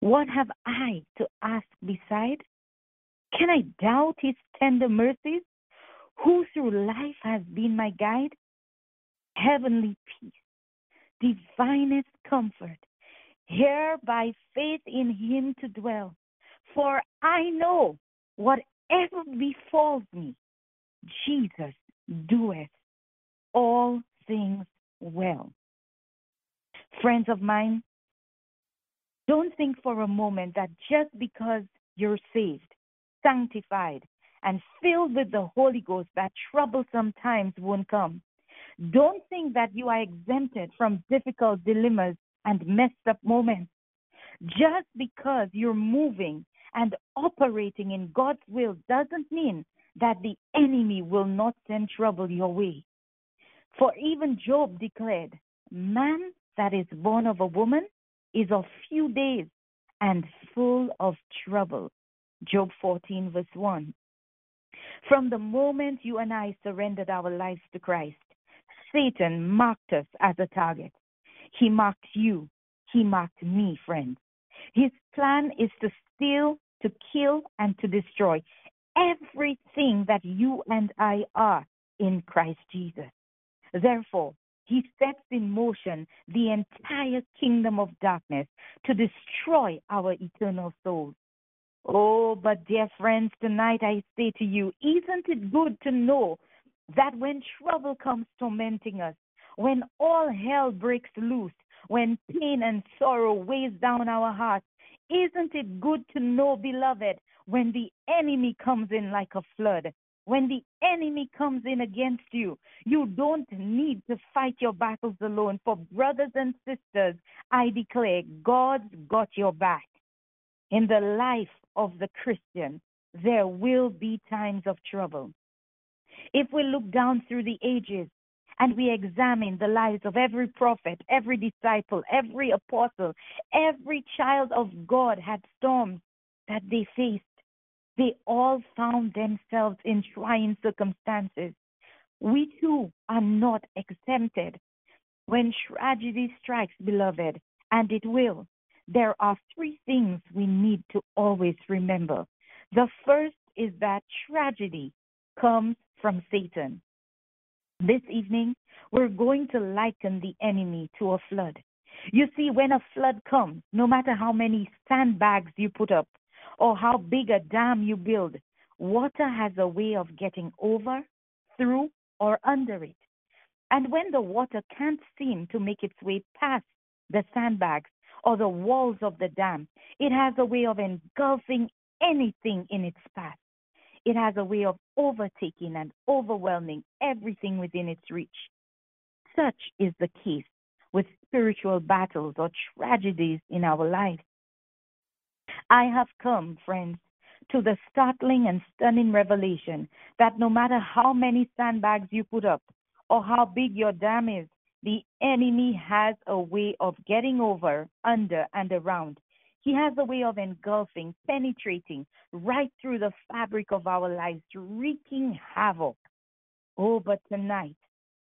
What 0.00 0.28
have 0.28 0.50
I 0.66 1.02
to 1.18 1.26
ask 1.42 1.66
beside? 1.84 2.42
Can 3.38 3.50
I 3.50 3.62
doubt 3.80 4.16
his 4.20 4.34
tender 4.58 4.88
mercies, 4.88 5.42
who 6.24 6.44
through 6.52 6.86
life 6.86 7.16
has 7.22 7.42
been 7.54 7.76
my 7.76 7.90
guide? 7.90 8.32
Heavenly 9.36 9.96
peace, 10.20 10.32
divinest 11.20 12.08
comfort, 12.28 12.78
here 13.46 13.96
by 14.04 14.32
faith 14.54 14.82
in 14.86 15.10
him 15.10 15.54
to 15.60 15.80
dwell. 15.80 16.14
For 16.74 17.00
I 17.22 17.50
know 17.50 17.98
whatever 18.36 19.24
befalls 19.38 20.02
me, 20.12 20.34
Jesus 21.26 21.74
doeth 22.26 22.68
all 23.54 24.00
things 24.26 24.64
well. 25.00 25.52
Friends 27.00 27.26
of 27.28 27.40
mine, 27.40 27.82
don't 29.28 29.56
think 29.56 29.76
for 29.82 30.02
a 30.02 30.08
moment 30.08 30.54
that 30.56 30.70
just 30.90 31.16
because 31.18 31.62
you're 31.96 32.18
saved, 32.32 32.74
sanctified, 33.22 34.02
and 34.42 34.60
filled 34.82 35.14
with 35.14 35.30
the 35.30 35.48
Holy 35.54 35.80
Ghost, 35.80 36.08
that 36.16 36.32
troublesome 36.50 37.12
times 37.22 37.52
won't 37.58 37.88
come. 37.88 38.20
Don't 38.90 39.22
think 39.28 39.54
that 39.54 39.70
you 39.74 39.88
are 39.88 40.00
exempted 40.00 40.70
from 40.76 41.04
difficult 41.10 41.62
dilemmas 41.64 42.16
and 42.44 42.66
messed 42.66 42.94
up 43.08 43.18
moments. 43.22 43.70
Just 44.44 44.86
because 44.96 45.48
you're 45.52 45.74
moving 45.74 46.44
and 46.74 46.94
operating 47.16 47.92
in 47.92 48.10
God's 48.14 48.40
will 48.48 48.76
doesn't 48.88 49.30
mean 49.30 49.64
that 50.00 50.16
the 50.22 50.36
enemy 50.54 51.02
will 51.02 51.24
not 51.24 51.54
send 51.66 51.88
trouble 51.88 52.30
your 52.30 52.52
way. 52.52 52.84
For 53.78 53.92
even 53.96 54.38
Job 54.44 54.78
declared, 54.78 55.38
Man 55.70 56.32
that 56.56 56.74
is 56.74 56.86
born 56.92 57.26
of 57.26 57.40
a 57.40 57.46
woman 57.46 57.86
is 58.34 58.50
of 58.50 58.64
few 58.88 59.08
days 59.12 59.46
and 60.00 60.24
full 60.54 60.88
of 61.00 61.14
trouble. 61.48 61.90
Job 62.44 62.70
14, 62.80 63.30
verse 63.30 63.44
1. 63.54 63.92
From 65.08 65.30
the 65.30 65.38
moment 65.38 66.00
you 66.02 66.18
and 66.18 66.32
I 66.32 66.56
surrendered 66.62 67.10
our 67.10 67.30
lives 67.30 67.60
to 67.72 67.78
Christ, 67.78 68.16
Satan 68.92 69.48
marked 69.48 69.92
us 69.92 70.06
as 70.20 70.34
a 70.38 70.46
target. 70.48 70.92
He 71.58 71.68
marked 71.68 72.06
you. 72.14 72.48
He 72.92 73.04
marked 73.04 73.42
me, 73.42 73.78
friends. 73.86 74.18
His 74.74 74.90
plan 75.14 75.50
is 75.58 75.70
to 75.80 75.90
steal, 76.14 76.58
to 76.82 76.90
kill, 77.12 77.42
and 77.58 77.78
to 77.78 77.88
destroy 77.88 78.42
everything 78.96 80.04
that 80.08 80.24
you 80.24 80.62
and 80.68 80.92
I 80.98 81.24
are 81.34 81.66
in 81.98 82.22
Christ 82.26 82.58
Jesus. 82.72 83.10
Therefore, 83.72 84.34
he 84.64 84.82
sets 84.98 85.18
in 85.30 85.50
motion 85.50 86.06
the 86.28 86.52
entire 86.52 87.22
kingdom 87.38 87.80
of 87.80 87.88
darkness 88.00 88.46
to 88.86 88.94
destroy 88.94 89.80
our 89.90 90.12
eternal 90.14 90.72
souls. 90.84 91.14
Oh, 91.84 92.34
but 92.34 92.64
dear 92.66 92.88
friends, 92.98 93.32
tonight 93.40 93.80
I 93.82 94.02
say 94.16 94.32
to 94.38 94.44
you, 94.44 94.72
isn't 94.82 95.28
it 95.28 95.50
good 95.52 95.76
to 95.82 95.90
know 95.90 96.38
that 96.96 97.16
when 97.16 97.42
trouble 97.60 97.96
comes 97.96 98.26
tormenting 98.38 99.00
us, 99.00 99.14
when 99.56 99.82
all 99.98 100.30
hell 100.30 100.70
breaks 100.70 101.10
loose, 101.16 101.52
when 101.88 102.18
pain 102.30 102.62
and 102.62 102.82
sorrow 102.98 103.34
weighs 103.34 103.72
down 103.80 104.08
our 104.08 104.32
hearts, 104.32 104.66
isn't 105.08 105.54
it 105.54 105.80
good 105.80 106.04
to 106.12 106.20
know, 106.20 106.56
beloved, 106.56 107.18
when 107.46 107.72
the 107.72 107.90
enemy 108.08 108.56
comes 108.62 108.88
in 108.90 109.10
like 109.10 109.34
a 109.34 109.42
flood, 109.56 109.92
when 110.24 110.46
the 110.46 110.62
enemy 110.86 111.28
comes 111.36 111.62
in 111.64 111.80
against 111.80 112.22
you, 112.30 112.56
you 112.84 113.06
don't 113.06 113.50
need 113.52 114.02
to 114.08 114.16
fight 114.32 114.54
your 114.60 114.72
battles 114.72 115.16
alone. 115.20 115.58
For 115.64 115.76
brothers 115.76 116.30
and 116.34 116.54
sisters, 116.64 117.16
I 117.50 117.70
declare 117.70 118.22
God's 118.44 118.94
got 119.08 119.28
your 119.34 119.52
back. 119.52 119.86
In 120.70 120.86
the 120.86 121.00
life 121.00 121.48
of 121.74 121.98
the 121.98 122.08
Christian, 122.22 122.80
there 123.24 123.48
will 123.48 123.90
be 123.90 124.20
times 124.30 124.62
of 124.66 124.76
trouble. 124.88 125.32
If 126.32 126.46
we 126.52 126.62
look 126.62 126.88
down 126.92 127.22
through 127.26 127.44
the 127.44 127.58
ages 127.64 128.08
and 128.60 128.76
we 128.76 128.92
examine 128.92 129.58
the 129.58 129.66
lives 129.66 130.02
of 130.04 130.16
every 130.16 130.46
prophet, 130.46 131.00
every 131.10 131.36
disciple, 131.36 132.02
every 132.12 132.52
apostle, 132.52 133.12
every 133.52 134.04
child 134.16 134.52
of 134.52 134.68
God 134.86 135.18
had 135.18 135.40
storms 135.58 136.00
that 136.46 136.62
they 136.70 136.86
faced 136.94 137.24
they 138.00 138.16
all 138.26 138.62
found 138.76 139.12
themselves 139.12 139.76
in 139.84 140.02
trying 140.14 140.56
circumstances. 140.62 141.52
We 142.20 142.56
too 142.58 142.90
are 143.10 143.20
not 143.20 143.62
exempted. 143.76 144.58
When 145.26 145.52
tragedy 145.68 146.34
strikes, 146.42 146.72
beloved, 146.82 147.38
and 147.72 147.92
it 147.92 148.06
will, 148.06 148.46
there 148.88 149.14
are 149.20 149.36
three 149.54 149.78
things 149.84 150.20
we 150.34 150.46
need 150.46 150.82
to 150.92 151.02
always 151.14 151.56
remember. 151.68 152.24
The 152.72 152.88
first 153.04 153.36
is 153.54 153.70
that 153.80 154.02
tragedy 154.30 154.94
comes 155.38 155.76
from 156.00 156.22
Satan. 156.30 156.80
This 157.82 158.02
evening, 158.10 158.54
we're 158.92 159.08
going 159.08 159.48
to 159.52 159.58
liken 159.58 160.20
the 160.20 160.34
enemy 160.46 160.90
to 160.98 161.12
a 161.12 161.18
flood. 161.30 161.58
You 162.12 162.26
see, 162.36 162.50
when 162.50 162.72
a 162.72 162.80
flood 162.92 163.22
comes, 163.28 163.62
no 163.72 163.86
matter 163.86 164.14
how 164.14 164.32
many 164.32 164.68
sandbags 164.86 165.50
you 165.56 165.70
put 165.70 165.90
up, 165.90 166.06
or 166.58 166.76
how 166.76 166.98
big 166.98 167.30
a 167.30 167.40
dam 167.40 167.82
you 167.82 167.96
build, 167.96 168.36
water 168.78 169.26
has 169.26 169.52
a 169.56 169.66
way 169.66 169.96
of 169.96 170.14
getting 170.18 170.52
over, 170.60 171.00
through, 171.56 171.88
or 172.18 172.38
under 172.44 172.84
it. 172.84 172.96
And 173.70 173.90
when 173.90 174.10
the 174.10 174.20
water 174.20 174.60
can't 174.76 175.00
seem 175.16 175.46
to 175.50 175.58
make 175.58 175.82
its 175.82 176.02
way 176.02 176.22
past 176.38 176.64
the 177.08 177.24
sandbags 177.32 177.88
or 178.24 178.36
the 178.36 178.46
walls 178.46 178.98
of 179.00 179.16
the 179.18 179.28
dam, 179.28 179.66
it 179.98 180.12
has 180.12 180.34
a 180.36 180.44
way 180.44 180.66
of 180.66 180.78
engulfing 180.78 181.70
anything 182.02 182.66
in 182.68 182.84
its 182.84 183.00
path. 183.14 183.38
It 184.04 184.16
has 184.16 184.34
a 184.36 184.44
way 184.44 184.64
of 184.64 184.76
overtaking 184.96 185.76
and 185.76 185.92
overwhelming 186.08 186.82
everything 187.02 187.58
within 187.58 187.88
its 187.88 188.10
reach. 188.10 188.28
Such 189.36 189.54
is 189.78 189.92
the 190.00 190.10
case 190.24 190.44
with 190.92 191.06
spiritual 191.26 191.80
battles 191.80 192.34
or 192.38 192.50
tragedies 192.76 193.40
in 193.50 193.64
our 193.64 193.88
lives. 193.88 194.22
I 195.68 195.84
have 195.84 196.08
come, 196.22 196.58
friends, 196.64 196.98
to 197.52 197.62
the 197.62 197.76
startling 197.90 198.46
and 198.48 198.60
stunning 198.74 199.12
revelation 199.12 199.88
that 200.18 200.38
no 200.38 200.48
matter 200.48 200.78
how 200.78 201.12
many 201.12 201.48
sandbags 201.56 202.08
you 202.10 202.24
put 202.24 202.44
up 202.44 202.62
or 203.08 203.22
how 203.22 203.44
big 203.44 203.74
your 203.74 203.92
dam 203.92 204.28
is, 204.28 204.46
the 204.82 205.02
enemy 205.20 205.72
has 205.72 206.14
a 206.26 206.38
way 206.38 206.74
of 206.80 206.94
getting 207.06 207.40
over, 207.40 207.88
under, 208.04 208.46
and 208.54 208.72
around. 208.72 209.18
He 209.62 209.74
has 209.74 209.92
a 209.98 210.04
way 210.04 210.22
of 210.24 210.38
engulfing, 210.38 211.14
penetrating 211.26 212.06
right 212.32 212.72
through 212.80 213.00
the 213.00 213.12
fabric 213.30 213.72
of 213.72 213.86
our 213.86 214.08
lives, 214.08 214.42
wreaking 214.54 215.38
havoc. 215.54 215.96
Oh, 216.78 217.00
but 217.00 217.20
tonight, 217.30 217.76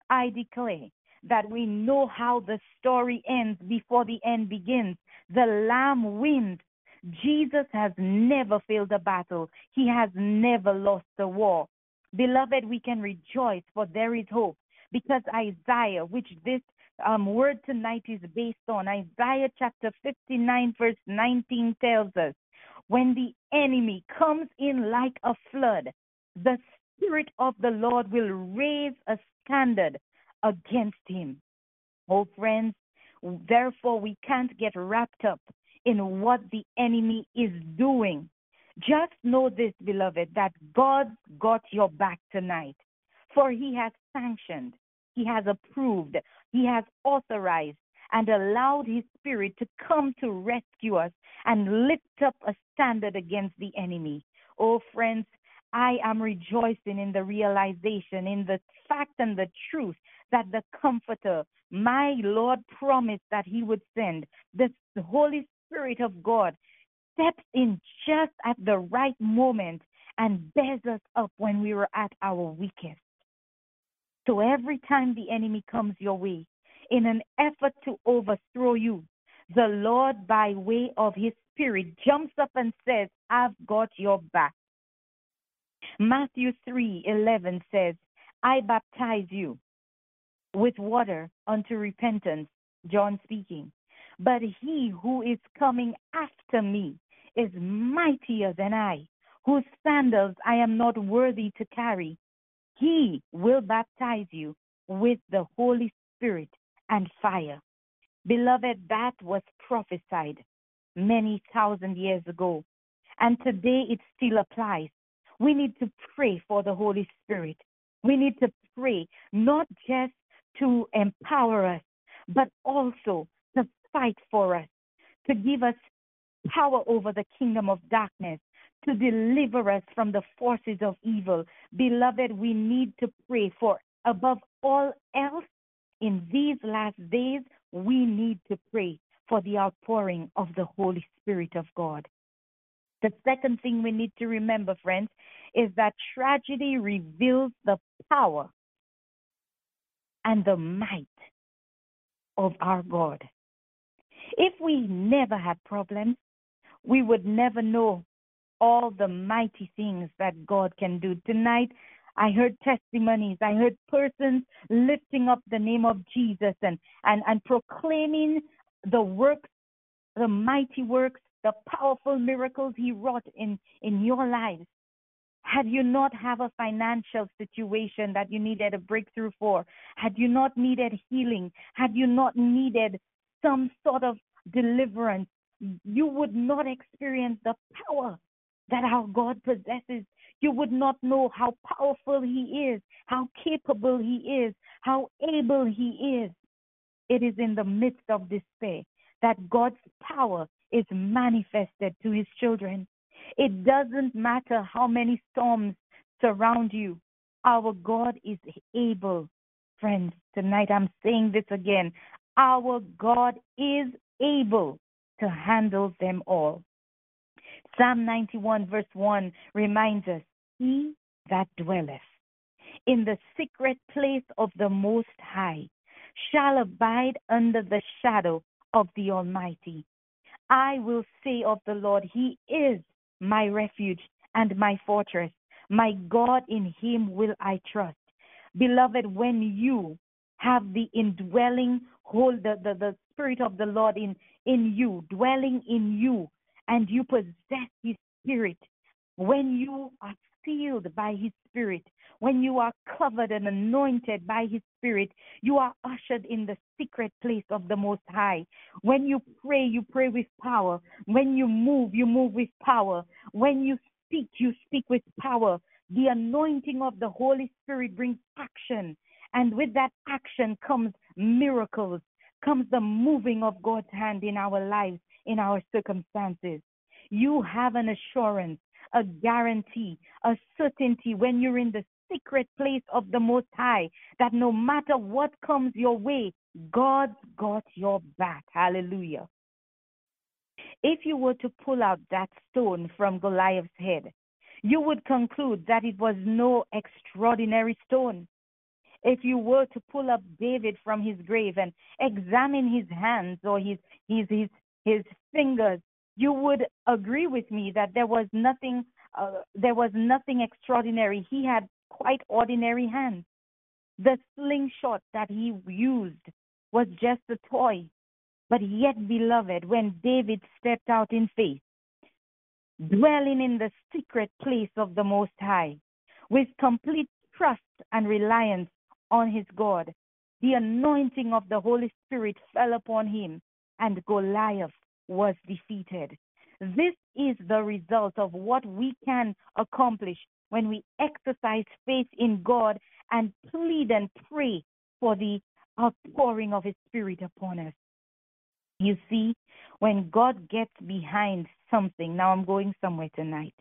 I 0.08 0.30
declare 0.30 0.88
that 1.28 1.48
we 1.50 1.66
know 1.66 2.06
how 2.06 2.40
the 2.40 2.58
story 2.78 3.22
ends 3.28 3.60
before 3.68 4.04
the 4.04 4.20
end 4.24 4.48
begins. 4.48 4.96
The 5.34 5.66
Lamb 5.68 6.18
wins 6.18 6.60
Jesus 7.22 7.66
has 7.72 7.92
never 7.96 8.60
failed 8.66 8.92
a 8.92 8.98
battle. 8.98 9.50
He 9.72 9.88
has 9.88 10.10
never 10.14 10.72
lost 10.72 11.06
a 11.18 11.28
war. 11.28 11.68
Beloved, 12.16 12.64
we 12.64 12.80
can 12.80 13.00
rejoice, 13.00 13.62
for 13.74 13.86
there 13.86 14.14
is 14.14 14.26
hope. 14.30 14.56
Because 14.90 15.22
Isaiah, 15.34 16.04
which 16.04 16.28
this 16.44 16.62
um, 17.04 17.26
word 17.26 17.58
tonight 17.64 18.02
is 18.08 18.20
based 18.34 18.56
on, 18.68 18.88
Isaiah 18.88 19.50
chapter 19.58 19.90
59, 20.02 20.74
verse 20.78 20.96
19 21.06 21.76
tells 21.80 22.14
us, 22.16 22.34
when 22.88 23.14
the 23.14 23.34
enemy 23.56 24.04
comes 24.18 24.48
in 24.58 24.90
like 24.90 25.18
a 25.24 25.34
flood, 25.50 25.90
the 26.42 26.56
Spirit 26.96 27.28
of 27.38 27.54
the 27.60 27.70
Lord 27.70 28.10
will 28.10 28.28
raise 28.28 28.94
a 29.06 29.18
standard 29.44 29.98
against 30.42 30.96
him. 31.06 31.40
Oh, 32.08 32.26
friends, 32.36 32.74
therefore 33.48 34.00
we 34.00 34.16
can't 34.26 34.56
get 34.58 34.72
wrapped 34.74 35.24
up 35.24 35.40
in 35.84 36.20
what 36.20 36.40
the 36.50 36.64
enemy 36.78 37.26
is 37.34 37.50
doing. 37.76 38.28
Just 38.78 39.12
know 39.24 39.48
this, 39.48 39.72
beloved, 39.84 40.28
that 40.34 40.52
God's 40.74 41.16
got 41.38 41.62
your 41.70 41.90
back 41.90 42.20
tonight. 42.32 42.76
For 43.34 43.50
he 43.50 43.74
has 43.74 43.92
sanctioned, 44.12 44.74
he 45.14 45.24
has 45.26 45.44
approved, 45.46 46.16
he 46.52 46.66
has 46.66 46.84
authorized, 47.04 47.76
and 48.12 48.28
allowed 48.28 48.86
his 48.86 49.04
spirit 49.18 49.54
to 49.58 49.68
come 49.86 50.14
to 50.20 50.30
rescue 50.30 50.96
us 50.96 51.12
and 51.44 51.88
lift 51.88 52.22
up 52.24 52.34
a 52.46 52.54
standard 52.72 53.16
against 53.16 53.54
the 53.58 53.70
enemy. 53.76 54.24
Oh, 54.58 54.80
friends, 54.94 55.26
I 55.72 55.98
am 56.02 56.22
rejoicing 56.22 56.98
in 56.98 57.12
the 57.12 57.22
realization, 57.22 58.26
in 58.26 58.44
the 58.46 58.58
fact 58.88 59.12
and 59.18 59.36
the 59.36 59.50
truth 59.70 59.96
that 60.32 60.46
the 60.50 60.62
Comforter, 60.80 61.44
my 61.70 62.14
Lord, 62.24 62.60
promised 62.78 63.24
that 63.30 63.46
He 63.46 63.62
would 63.62 63.82
send. 63.94 64.26
The 64.54 64.72
Holy 65.02 65.46
Spirit 65.66 66.00
of 66.00 66.22
God 66.22 66.56
steps 67.12 67.44
in 67.52 67.78
just 68.06 68.32
at 68.46 68.56
the 68.64 68.78
right 68.78 69.14
moment 69.20 69.82
and 70.16 70.52
bears 70.54 70.80
us 70.90 71.00
up 71.14 71.30
when 71.36 71.60
we 71.60 71.74
were 71.74 71.88
at 71.94 72.12
our 72.22 72.50
weakest. 72.52 73.00
So 74.28 74.40
every 74.40 74.78
time 74.86 75.14
the 75.14 75.30
enemy 75.30 75.64
comes 75.70 75.94
your 75.98 76.18
way, 76.18 76.44
in 76.90 77.06
an 77.06 77.22
effort 77.40 77.72
to 77.86 77.98
overthrow 78.04 78.74
you, 78.74 79.02
the 79.54 79.68
Lord, 79.68 80.26
by 80.26 80.52
way 80.52 80.92
of 80.98 81.14
His 81.14 81.32
Spirit, 81.54 81.86
jumps 82.06 82.34
up 82.38 82.50
and 82.54 82.74
says, 82.86 83.08
I've 83.30 83.54
got 83.66 83.88
your 83.96 84.20
back. 84.34 84.52
Matthew 85.98 86.52
3:11 86.68 87.62
says, 87.72 87.94
I 88.42 88.60
baptize 88.60 89.26
you 89.30 89.58
with 90.54 90.78
water 90.78 91.30
unto 91.46 91.76
repentance, 91.76 92.48
John 92.86 93.18
speaking. 93.24 93.72
But 94.18 94.42
he 94.60 94.92
who 95.02 95.22
is 95.22 95.38
coming 95.58 95.94
after 96.12 96.60
me 96.60 96.96
is 97.34 97.50
mightier 97.54 98.52
than 98.52 98.74
I, 98.74 99.08
whose 99.46 99.64
sandals 99.82 100.34
I 100.44 100.56
am 100.56 100.76
not 100.76 100.98
worthy 100.98 101.50
to 101.56 101.64
carry. 101.74 102.18
He 102.78 103.22
will 103.32 103.60
baptize 103.60 104.26
you 104.30 104.54
with 104.86 105.18
the 105.30 105.44
Holy 105.56 105.92
Spirit 106.16 106.48
and 106.90 107.08
fire. 107.20 107.60
Beloved, 108.26 108.80
that 108.88 109.14
was 109.22 109.42
prophesied 109.66 110.38
many 110.94 111.42
thousand 111.52 111.96
years 111.96 112.22
ago, 112.26 112.64
and 113.20 113.36
today 113.44 113.84
it 113.88 114.00
still 114.16 114.38
applies. 114.38 114.88
We 115.40 115.54
need 115.54 115.78
to 115.80 115.90
pray 116.14 116.42
for 116.46 116.62
the 116.62 116.74
Holy 116.74 117.08
Spirit. 117.24 117.56
We 118.02 118.16
need 118.16 118.38
to 118.40 118.52
pray 118.76 119.08
not 119.32 119.66
just 119.86 120.12
to 120.60 120.88
empower 120.92 121.66
us, 121.66 121.82
but 122.28 122.48
also 122.64 123.26
to 123.56 123.66
fight 123.92 124.18
for 124.30 124.54
us, 124.54 124.68
to 125.26 125.34
give 125.34 125.62
us 125.62 125.74
power 126.48 126.82
over 126.86 127.12
the 127.12 127.24
kingdom 127.38 127.68
of 127.68 127.80
darkness, 127.90 128.40
to 128.84 128.94
deliver 128.94 129.70
us 129.70 129.82
from 129.94 130.12
the 130.12 130.22
forces 130.38 130.78
of 130.80 130.96
evil. 131.02 131.44
Beloved, 131.76 132.32
we 132.32 132.54
need 132.54 132.92
to 133.00 133.10
pray 133.28 133.52
for 133.58 133.78
above 134.04 134.38
all 134.62 134.92
else 135.14 135.44
in 136.00 136.26
these 136.32 136.56
last 136.62 136.96
days, 137.10 137.42
we 137.72 138.06
need 138.06 138.38
to 138.48 138.58
pray 138.70 138.98
for 139.28 139.40
the 139.42 139.58
outpouring 139.58 140.30
of 140.36 140.48
the 140.56 140.64
Holy 140.76 141.04
Spirit 141.20 141.54
of 141.56 141.66
God. 141.74 142.06
The 143.02 143.12
second 143.24 143.60
thing 143.60 143.82
we 143.82 143.92
need 143.92 144.12
to 144.18 144.26
remember, 144.26 144.74
friends, 144.82 145.08
is 145.54 145.70
that 145.76 145.94
tragedy 146.14 146.78
reveals 146.78 147.52
the 147.64 147.78
power 148.10 148.48
and 150.24 150.44
the 150.44 150.56
might 150.56 151.06
of 152.36 152.54
our 152.60 152.82
God. 152.82 153.22
If 154.36 154.54
we 154.60 154.86
never 154.86 155.36
had 155.36 155.62
problems, 155.64 156.16
we 156.84 157.02
would 157.02 157.26
never 157.26 157.62
know 157.62 158.04
all 158.60 158.90
the 158.90 159.08
mighty 159.08 159.70
things 159.76 160.10
that 160.18 160.46
God 160.46 160.72
can 160.78 160.98
do. 160.98 161.14
Tonight, 161.26 161.70
I 162.16 162.32
heard 162.32 162.56
testimonies. 162.62 163.38
I 163.40 163.54
heard 163.54 163.76
persons 163.88 164.42
lifting 164.70 165.28
up 165.28 165.40
the 165.50 165.58
name 165.58 165.84
of 165.84 166.02
Jesus 166.12 166.54
and, 166.62 166.78
and, 167.04 167.22
and 167.26 167.42
proclaiming 167.44 168.40
the 168.90 169.00
works, 169.00 169.48
the 170.16 170.26
mighty 170.26 170.82
works, 170.82 171.20
the 171.44 171.52
powerful 171.68 172.18
miracles 172.18 172.74
he 172.76 172.90
wrought 172.90 173.22
in, 173.36 173.58
in 173.82 174.04
your 174.04 174.26
lives. 174.26 174.66
Had 175.42 175.66
you 175.66 175.82
not 175.82 176.12
have 176.14 176.40
a 176.40 176.50
financial 176.56 177.26
situation 177.38 178.12
that 178.12 178.30
you 178.30 178.38
needed 178.38 178.74
a 178.74 178.78
breakthrough 178.78 179.30
for, 179.38 179.64
had 179.96 180.14
you 180.16 180.28
not 180.28 180.56
needed 180.56 180.98
healing, 181.08 181.50
had 181.74 181.94
you 181.94 182.06
not 182.06 182.36
needed 182.36 182.98
some 183.40 183.70
sort 183.84 184.02
of 184.02 184.16
deliverance, 184.52 185.28
you 185.84 186.06
would 186.06 186.34
not 186.34 186.66
experience 186.66 187.38
the 187.44 187.54
power 187.86 188.18
that 188.70 188.84
our 188.84 189.06
God 189.06 189.42
possesses. 189.42 190.04
You 190.40 190.52
would 190.52 190.72
not 190.72 190.96
know 191.02 191.30
how 191.34 191.54
powerful 191.66 192.20
He 192.22 192.70
is, 192.72 192.80
how 193.06 193.28
capable 193.42 193.98
He 193.98 194.44
is, 194.46 194.54
how 194.82 195.08
able 195.22 195.64
He 195.64 196.24
is. 196.24 196.30
It 197.08 197.22
is 197.22 197.34
in 197.38 197.54
the 197.54 197.64
midst 197.64 198.04
of 198.08 198.28
despair 198.28 198.82
that 199.22 199.48
God's 199.48 199.76
power 200.02 200.46
is 200.70 200.84
manifested 200.90 201.94
to 202.02 202.10
His 202.10 202.26
children. 202.38 202.86
It 203.36 203.64
doesn't 203.64 204.14
matter 204.14 204.62
how 204.62 204.86
many 204.86 205.20
storms 205.32 205.74
surround 206.20 206.72
you, 206.72 207.00
our 207.44 207.72
God 207.72 208.18
is 208.24 208.38
able. 208.74 209.28
Friends, 209.80 210.12
tonight 210.34 210.70
I'm 210.70 210.88
saying 211.02 211.32
this 211.32 211.44
again. 211.50 211.92
Our 212.36 212.80
God 212.98 213.34
is 213.56 213.88
able 214.20 214.78
to 215.20 215.28
handle 215.28 215.94
them 216.00 216.22
all. 216.26 216.62
Psalm 217.78 218.04
91, 218.04 218.66
verse 218.66 218.84
1 218.92 219.32
reminds 219.54 220.06
us 220.08 220.22
He 220.58 220.94
that 221.30 221.46
dwelleth 221.56 222.00
in 222.86 223.04
the 223.04 223.16
secret 223.36 223.78
place 223.92 224.24
of 224.36 224.50
the 224.58 224.68
Most 224.68 225.06
High 225.20 225.68
shall 226.32 226.58
abide 226.60 227.18
under 227.28 227.62
the 227.62 227.80
shadow 228.02 228.42
of 228.74 228.88
the 228.96 229.10
Almighty. 229.10 229.84
I 230.50 230.78
will 230.80 231.04
say 231.22 231.44
of 231.46 231.58
the 231.66 231.74
Lord, 231.74 232.08
He 232.12 232.38
is 232.48 232.80
my 233.20 233.46
refuge 233.46 234.00
and 234.34 234.56
my 234.56 234.78
fortress. 234.86 235.30
My 235.68 235.92
God, 236.08 236.42
in 236.48 236.74
Him 236.80 237.14
will 237.14 237.34
I 237.40 237.60
trust. 237.70 237.96
Beloved, 238.56 239.06
when 239.06 239.42
you 239.42 239.98
have 240.38 240.72
the 240.72 240.88
indwelling 240.94 241.82
hold 242.02 242.42
the, 242.42 242.54
the, 242.62 242.74
the 242.74 242.96
Spirit 243.12 243.40
of 243.40 243.58
the 243.58 243.66
Lord 243.66 243.96
in, 243.96 244.16
in 244.46 244.72
you, 244.74 245.04
dwelling 245.10 245.62
in 245.68 245.98
you, 245.98 246.30
and 246.68 246.88
you 246.88 247.02
possess 247.04 247.68
His 247.82 247.96
Spirit, 248.24 248.58
when 249.16 249.56
you 249.56 249.90
are 250.00 250.14
sealed 250.44 250.94
by 250.94 251.14
His 251.20 251.32
Spirit, 251.48 251.82
when 252.20 252.42
you 252.42 252.58
are 252.58 252.72
covered 252.98 253.30
and 253.30 253.48
anointed 253.48 254.26
by 254.26 254.46
His 254.50 254.60
Spirit, 254.78 255.10
you 255.40 255.58
are 255.58 255.72
ushered 255.84 256.26
in 256.26 256.46
the 256.46 256.56
secret 256.78 257.12
place 257.22 257.44
of 257.50 257.68
the 257.68 257.76
Most 257.76 258.02
High. 258.10 258.44
When 258.82 259.06
you 259.06 259.20
pray, 259.44 259.64
you 259.64 259.82
pray 259.82 260.08
with 260.08 260.26
power. 260.42 260.80
When 261.06 261.36
you 261.36 261.48
move, 261.48 261.94
you 261.94 262.06
move 262.06 262.32
with 262.32 262.48
power. 262.62 263.04
When 263.32 263.62
you 263.62 263.78
speak, 264.06 264.28
you 264.38 264.52
speak 264.66 264.84
with 264.90 265.02
power. 265.20 265.58
The 265.90 266.08
anointing 266.08 266.82
of 266.82 266.98
the 266.98 267.08
Holy 267.08 267.50
Spirit 267.62 267.96
brings 267.96 268.18
action. 268.38 268.96
And 269.34 269.54
with 269.54 269.72
that 269.74 269.90
action 270.08 270.56
comes 270.66 270.92
miracles, 271.16 272.00
comes 272.44 272.66
the 272.70 272.80
moving 272.80 273.42
of 273.42 273.62
God's 273.62 273.86
hand 273.92 274.24
in 274.24 274.36
our 274.36 274.66
lives 274.68 275.00
in 275.26 275.38
our 275.38 275.62
circumstances. 275.72 276.60
You 277.10 277.42
have 277.42 277.74
an 277.74 277.88
assurance, 277.88 278.60
a 278.94 279.04
guarantee, 279.04 279.98
a 280.24 280.36
certainty 280.56 281.14
when 281.14 281.40
you're 281.40 281.58
in 281.58 281.70
the 281.70 281.84
secret 282.10 282.48
place 282.56 282.82
of 282.92 283.10
the 283.10 283.20
Most 283.20 283.46
High 283.54 283.90
that 284.18 284.32
no 284.32 284.50
matter 284.52 284.96
what 284.96 285.32
comes 285.44 285.72
your 285.74 285.96
way, 285.96 286.32
God's 286.70 287.16
got 287.36 287.64
your 287.74 288.00
back. 288.18 288.44
Hallelujah. 288.52 289.28
If 290.82 291.00
you 291.04 291.16
were 291.16 291.34
to 291.34 291.52
pull 291.64 291.82
out 291.82 292.00
that 292.10 292.30
stone 292.50 292.90
from 292.96 293.18
Goliath's 293.18 293.68
head, 293.78 294.12
you 294.62 294.80
would 294.80 295.04
conclude 295.04 295.64
that 295.68 295.84
it 295.84 295.98
was 295.98 296.16
no 296.18 296.64
extraordinary 296.72 297.76
stone. 297.86 298.26
If 299.04 299.20
you 299.22 299.38
were 299.38 299.66
to 299.66 299.80
pull 299.92 300.10
up 300.10 300.22
David 300.40 300.76
from 300.82 301.02
his 301.02 301.16
grave 301.26 301.58
and 301.58 301.72
examine 302.00 302.68
his 302.68 302.88
hands 302.90 303.38
or 303.44 303.60
his 303.60 303.78
his 304.08 304.26
his 304.28 304.48
his 304.84 305.02
fingers, 305.32 305.80
you 306.16 306.32
would 306.32 306.66
agree 306.86 307.26
with 307.26 307.50
me 307.50 307.72
that 307.74 307.94
there 307.94 308.06
was 308.06 308.26
nothing 308.32 308.84
uh, 309.18 309.42
there 309.54 309.74
was 309.74 309.90
nothing 309.94 310.40
extraordinary. 310.42 311.26
He 311.30 311.44
had 311.44 311.68
quite 311.88 312.20
ordinary 312.28 312.86
hands. 312.86 313.24
The 313.98 314.18
slingshot 314.36 315.02
that 315.12 315.30
he 315.30 315.54
used 315.66 316.24
was 316.72 316.86
just 317.00 317.22
a 317.30 317.38
toy. 317.50 317.84
But 318.50 318.62
yet, 318.62 319.08
beloved, 319.08 319.64
when 319.64 319.94
David 320.02 320.40
stepped 320.58 320.88
out 320.88 321.12
in 321.12 321.28
faith, 321.36 321.60
dwelling 322.88 323.40
in 323.42 323.58
the 323.58 323.70
secret 323.94 324.30
place 324.42 324.70
of 324.76 324.94
the 324.94 325.04
Most 325.04 325.32
High, 325.40 325.78
with 326.30 326.48
complete 326.60 327.10
trust 327.34 327.60
and 327.92 328.06
reliance 328.06 328.70
on 329.10 329.30
his 329.30 329.44
God, 329.56 329.92
the 330.40 330.54
anointing 330.54 331.32
of 331.32 331.48
the 331.48 331.60
Holy 331.60 331.92
Spirit 332.06 332.36
fell 332.54 332.74
upon 332.74 333.06
him, 333.06 333.42
and 333.78 334.04
Goliath 334.06 334.72
was 335.08 335.34
defeated. 335.46 336.16
This 336.60 336.94
is 337.16 337.36
the 337.48 337.62
result 337.62 338.14
of 338.16 338.32
what 338.32 338.64
we 338.66 338.94
can 339.04 339.34
accomplish 339.56 340.18
when 340.50 340.68
we 340.68 340.82
exercise 341.00 341.64
faith 341.86 342.08
in 342.18 342.42
God 342.42 342.78
and 343.10 343.32
plead 343.50 343.90
and 343.90 344.08
pray 344.30 344.64
for 345.00 345.14
the 345.14 345.40
outpouring 345.80 346.52
of 346.52 346.64
His 346.64 346.74
Spirit 346.88 347.20
upon 347.22 347.60
us. 347.60 347.72
You 348.80 348.96
see, 349.08 349.34
when 349.78 350.10
God 350.10 350.48
gets 350.48 350.72
behind 350.86 351.46
something, 351.70 352.16
now 352.16 352.32
I'm 352.32 352.44
going 352.44 352.74
somewhere 352.80 353.10
tonight. 353.14 353.54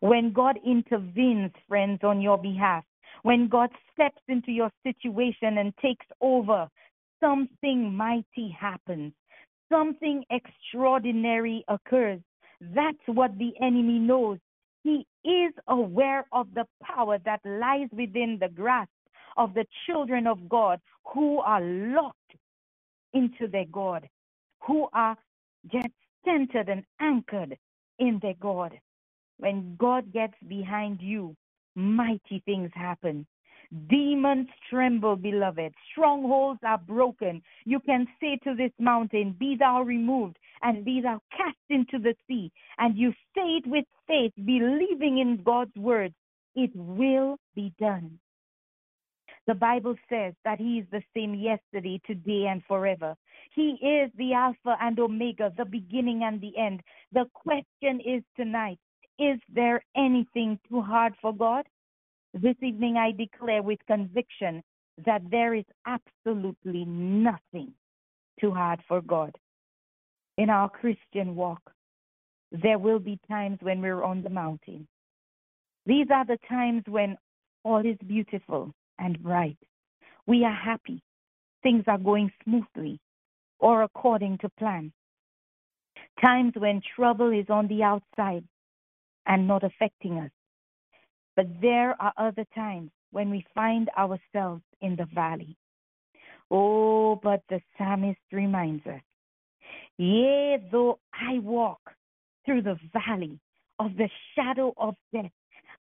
When 0.00 0.32
God 0.32 0.58
intervenes, 0.66 1.52
friends, 1.68 2.00
on 2.02 2.20
your 2.20 2.38
behalf, 2.38 2.84
when 3.22 3.48
God 3.48 3.70
steps 3.92 4.20
into 4.28 4.50
your 4.50 4.70
situation 4.82 5.58
and 5.58 5.74
takes 5.78 6.06
over, 6.20 6.68
something 7.20 7.94
mighty 7.94 8.54
happens. 8.58 9.12
Something 9.72 10.24
extraordinary 10.30 11.64
occurs. 11.68 12.20
That's 12.60 12.98
what 13.06 13.36
the 13.38 13.52
enemy 13.62 13.98
knows. 13.98 14.38
He 14.84 15.06
is 15.24 15.52
aware 15.68 16.26
of 16.32 16.48
the 16.54 16.66
power 16.82 17.18
that 17.24 17.40
lies 17.44 17.88
within 17.92 18.38
the 18.40 18.48
grasp 18.48 18.90
of 19.36 19.54
the 19.54 19.66
children 19.86 20.26
of 20.26 20.48
God 20.48 20.80
who 21.14 21.40
are 21.40 21.62
locked 21.62 22.18
into 23.14 23.48
their 23.48 23.66
God, 23.72 24.08
who 24.66 24.88
are 24.92 25.16
just 25.72 25.88
centered 26.24 26.68
and 26.68 26.84
anchored 27.00 27.56
in 27.98 28.18
their 28.22 28.34
God. 28.40 28.78
When 29.38 29.76
God 29.78 30.12
gets 30.12 30.34
behind 30.48 31.00
you, 31.02 31.36
mighty 31.76 32.42
things 32.46 32.70
happen. 32.74 33.26
Demons 33.88 34.48
tremble, 34.70 35.16
beloved. 35.16 35.74
Strongholds 35.90 36.60
are 36.64 36.78
broken. 36.78 37.42
You 37.64 37.80
can 37.80 38.06
say 38.20 38.38
to 38.44 38.54
this 38.54 38.72
mountain, 38.78 39.36
Be 39.38 39.56
thou 39.58 39.82
removed, 39.82 40.38
and 40.62 40.84
be 40.84 41.00
thou 41.00 41.20
cast 41.36 41.56
into 41.70 41.98
the 41.98 42.14
sea. 42.28 42.50
And 42.78 42.96
you 42.96 43.12
say 43.34 43.58
it 43.58 43.66
with 43.66 43.84
faith, 44.06 44.32
believing 44.36 45.18
in 45.18 45.42
God's 45.42 45.76
word. 45.76 46.14
It 46.54 46.70
will 46.74 47.36
be 47.54 47.72
done. 47.80 48.18
The 49.46 49.54
Bible 49.54 49.96
says 50.08 50.34
that 50.44 50.58
He 50.58 50.78
is 50.78 50.86
the 50.90 51.02
same 51.14 51.34
yesterday, 51.34 52.00
today, 52.06 52.46
and 52.46 52.62
forever. 52.64 53.14
He 53.54 53.72
is 53.72 54.10
the 54.16 54.32
Alpha 54.32 54.76
and 54.80 54.98
Omega, 54.98 55.52
the 55.56 55.64
beginning 55.66 56.22
and 56.24 56.40
the 56.40 56.56
end. 56.56 56.80
The 57.12 57.26
question 57.34 58.00
is 58.00 58.22
tonight 58.36 58.78
is 59.18 59.38
there 59.52 59.84
anything 59.96 60.58
too 60.68 60.80
hard 60.80 61.14
for 61.20 61.32
God? 61.32 61.66
This 62.34 62.56
evening, 62.62 62.96
I 62.96 63.12
declare 63.12 63.62
with 63.62 63.78
conviction 63.86 64.64
that 65.06 65.22
there 65.30 65.54
is 65.54 65.64
absolutely 65.86 66.84
nothing 66.84 67.72
too 68.40 68.50
hard 68.50 68.80
for 68.88 69.00
God. 69.00 69.36
In 70.36 70.50
our 70.50 70.68
Christian 70.68 71.36
walk, 71.36 71.62
there 72.50 72.80
will 72.80 72.98
be 72.98 73.20
times 73.28 73.58
when 73.60 73.80
we're 73.80 74.02
on 74.02 74.22
the 74.22 74.30
mountain. 74.30 74.88
These 75.86 76.08
are 76.12 76.24
the 76.26 76.38
times 76.48 76.82
when 76.88 77.16
all 77.62 77.86
is 77.86 77.96
beautiful 78.04 78.74
and 78.98 79.22
bright. 79.22 79.58
We 80.26 80.44
are 80.44 80.52
happy. 80.52 81.04
Things 81.62 81.84
are 81.86 81.98
going 81.98 82.32
smoothly 82.42 82.98
or 83.60 83.82
according 83.84 84.38
to 84.38 84.48
plan. 84.58 84.92
Times 86.20 86.54
when 86.56 86.82
trouble 86.96 87.30
is 87.30 87.46
on 87.48 87.68
the 87.68 87.84
outside 87.84 88.44
and 89.24 89.46
not 89.46 89.62
affecting 89.62 90.18
us. 90.18 90.30
But 91.36 91.46
there 91.60 92.00
are 92.00 92.12
other 92.16 92.44
times 92.54 92.90
when 93.10 93.30
we 93.30 93.44
find 93.54 93.88
ourselves 93.98 94.62
in 94.80 94.96
the 94.96 95.06
valley. 95.14 95.56
Oh, 96.50 97.16
but 97.22 97.42
the 97.48 97.60
psalmist 97.76 98.20
reminds 98.32 98.86
us, 98.86 99.00
Yea, 99.96 100.58
though 100.70 100.98
I 101.12 101.38
walk 101.38 101.80
through 102.44 102.62
the 102.62 102.78
valley 102.92 103.38
of 103.78 103.96
the 103.96 104.08
shadow 104.34 104.74
of 104.76 104.94
death, 105.12 105.30